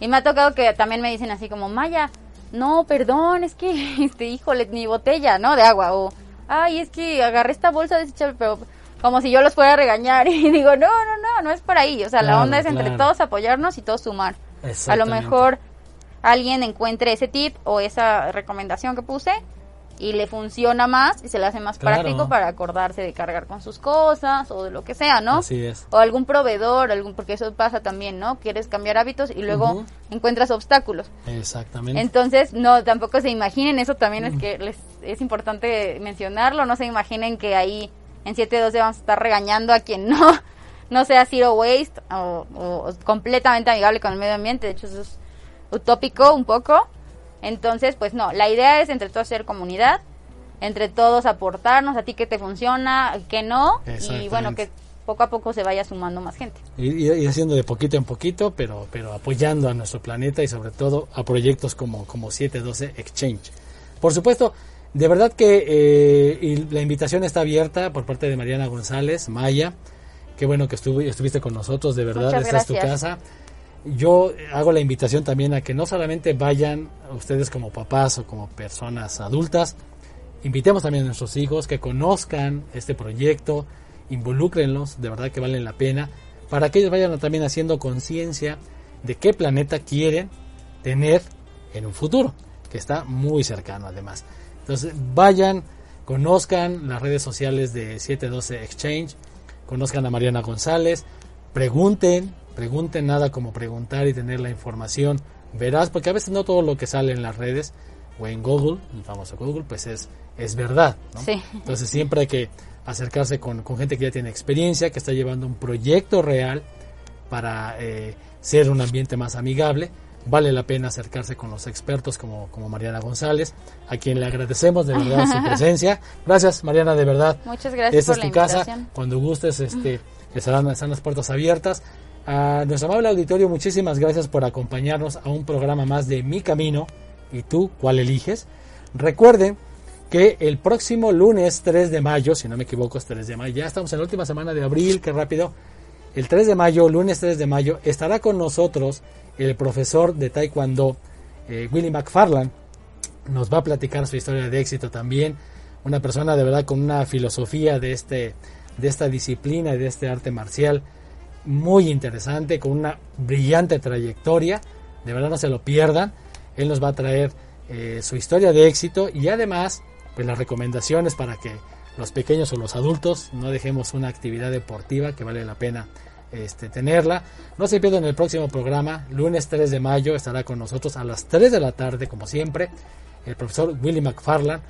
[0.00, 2.10] Y me ha tocado que también me dicen así como, Maya,
[2.52, 5.56] no, perdón, es que, este, híjole, mi botella, ¿no?
[5.56, 5.92] De agua.
[5.94, 6.12] O,
[6.48, 8.58] ay, es que agarré esta bolsa desechable, pero
[9.02, 10.26] como si yo los fuera a regañar.
[10.28, 12.04] Y digo, no, no, no, no es por ahí.
[12.04, 12.96] O sea, la onda es entre claro.
[12.96, 14.34] todos apoyarnos y todos sumar.
[14.88, 15.58] A lo mejor
[16.22, 19.30] alguien encuentre ese tip o esa recomendación que puse
[19.98, 22.02] y le funciona más y se le hace más Claro.
[22.02, 25.38] práctico para acordarse de cargar con sus cosas o de lo que sea, ¿no?
[25.38, 25.86] Así es.
[25.90, 28.38] o algún proveedor, algún porque eso pasa también, ¿no?
[28.40, 31.10] Quieres cambiar hábitos y luego encuentras obstáculos.
[31.26, 32.00] Exactamente.
[32.00, 36.86] Entonces, no, tampoco se imaginen, eso también es que les es importante mencionarlo, no se
[36.86, 37.90] imaginen que ahí
[38.24, 40.18] en 712 vamos a estar regañando a quien no
[40.90, 45.00] no sea zero waste o, o completamente amigable con el medio ambiente, de hecho eso
[45.02, 45.18] es
[45.70, 46.88] utópico un poco.
[47.44, 50.00] Entonces, pues no, la idea es entre todos ser comunidad,
[50.60, 54.70] entre todos aportarnos a ti que te funciona, que no, y bueno, que
[55.04, 56.58] poco a poco se vaya sumando más gente.
[56.78, 61.08] Ir haciendo de poquito en poquito, pero, pero apoyando a nuestro planeta y sobre todo
[61.12, 63.52] a proyectos como, como 712 Exchange.
[64.00, 64.54] Por supuesto,
[64.94, 69.74] de verdad que eh, y la invitación está abierta por parte de Mariana González, Maya.
[70.38, 73.18] Qué bueno que estuve, estuviste con nosotros, de verdad, Muchas esta es tu casa.
[73.84, 78.48] Yo hago la invitación también a que no solamente vayan ustedes como papás o como
[78.48, 79.76] personas adultas,
[80.42, 83.66] invitemos también a nuestros hijos que conozcan este proyecto,
[84.08, 86.10] involúcrenlos, de verdad que valen la pena,
[86.48, 88.58] para que ellos vayan también haciendo conciencia
[89.02, 90.30] de qué planeta quieren
[90.82, 91.20] tener
[91.74, 92.34] en un futuro,
[92.70, 94.24] que está muy cercano además.
[94.60, 95.62] Entonces vayan,
[96.06, 99.16] conozcan las redes sociales de 712 Exchange,
[99.66, 101.04] conozcan a Mariana González,
[101.52, 105.20] pregunten, pregunten nada como preguntar y tener la información
[105.52, 107.72] veraz, porque a veces no todo lo que sale en las redes
[108.18, 110.96] o en Google, el famoso Google, pues es, es verdad.
[111.14, 111.20] ¿no?
[111.20, 111.42] Sí.
[111.52, 112.48] Entonces siempre hay que
[112.86, 116.62] acercarse con, con gente que ya tiene experiencia, que está llevando un proyecto real
[117.30, 119.90] para eh, ser un ambiente más amigable.
[120.26, 123.52] Vale la pena acercarse con los expertos como, como Mariana González,
[123.88, 126.00] a quien le agradecemos de verdad su presencia.
[126.26, 127.36] Gracias Mariana, de verdad.
[127.44, 128.88] Muchas gracias Esta por es la tu casa.
[128.94, 130.00] Cuando gustes, este,
[130.34, 131.82] estarán, están las puertas abiertas.
[132.26, 136.86] A nuestro amable auditorio, muchísimas gracias por acompañarnos a un programa más de Mi Camino.
[137.32, 138.46] ¿Y tú cuál eliges?
[138.94, 139.58] Recuerden
[140.08, 143.54] que el próximo lunes 3 de mayo, si no me equivoco es 3 de mayo,
[143.54, 145.52] ya estamos en la última semana de abril, qué rápido.
[146.14, 149.02] El 3 de mayo, lunes 3 de mayo, estará con nosotros
[149.36, 150.96] el profesor de Taekwondo,
[151.48, 152.50] eh, Willy McFarland.
[153.28, 155.36] Nos va a platicar su historia de éxito también.
[155.84, 158.34] Una persona de verdad con una filosofía de, este,
[158.78, 160.82] de esta disciplina y de este arte marcial
[161.44, 164.60] muy interesante, con una brillante trayectoria.
[165.04, 166.12] De verdad no se lo pierdan.
[166.56, 167.32] Él nos va a traer
[167.68, 169.82] eh, su historia de éxito y además
[170.14, 171.50] pues las recomendaciones para que
[171.96, 175.88] los pequeños o los adultos no dejemos una actividad deportiva que vale la pena
[176.32, 177.22] este, tenerla.
[177.58, 181.26] No se pierdan el próximo programa, lunes 3 de mayo, estará con nosotros a las
[181.26, 182.70] 3 de la tarde, como siempre,
[183.26, 184.62] el profesor Willy McFarland.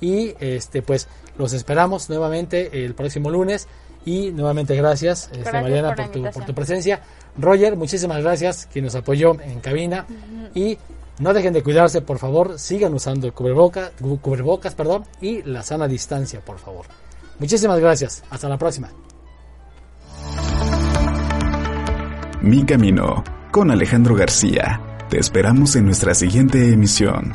[0.00, 3.66] Y este pues los esperamos nuevamente el próximo lunes.
[4.08, 6.46] Y nuevamente gracias, este, Gracias Mariana, por tu, por invitación.
[6.46, 7.00] tu presencia.
[7.36, 10.06] Roger, muchísimas gracias, quien nos apoyó en cabina.
[10.54, 10.78] Y
[11.18, 12.58] no dejen de cuidarse, por favor.
[12.58, 16.86] Sigan usando el cubreboca, cu- cubrebocas perdón, y la sana distancia, por favor.
[17.38, 18.22] Muchísimas gracias.
[18.30, 18.88] Hasta la próxima.
[22.40, 24.80] Mi Camino, con Alejandro García.
[25.10, 27.34] Te esperamos en nuestra siguiente emisión.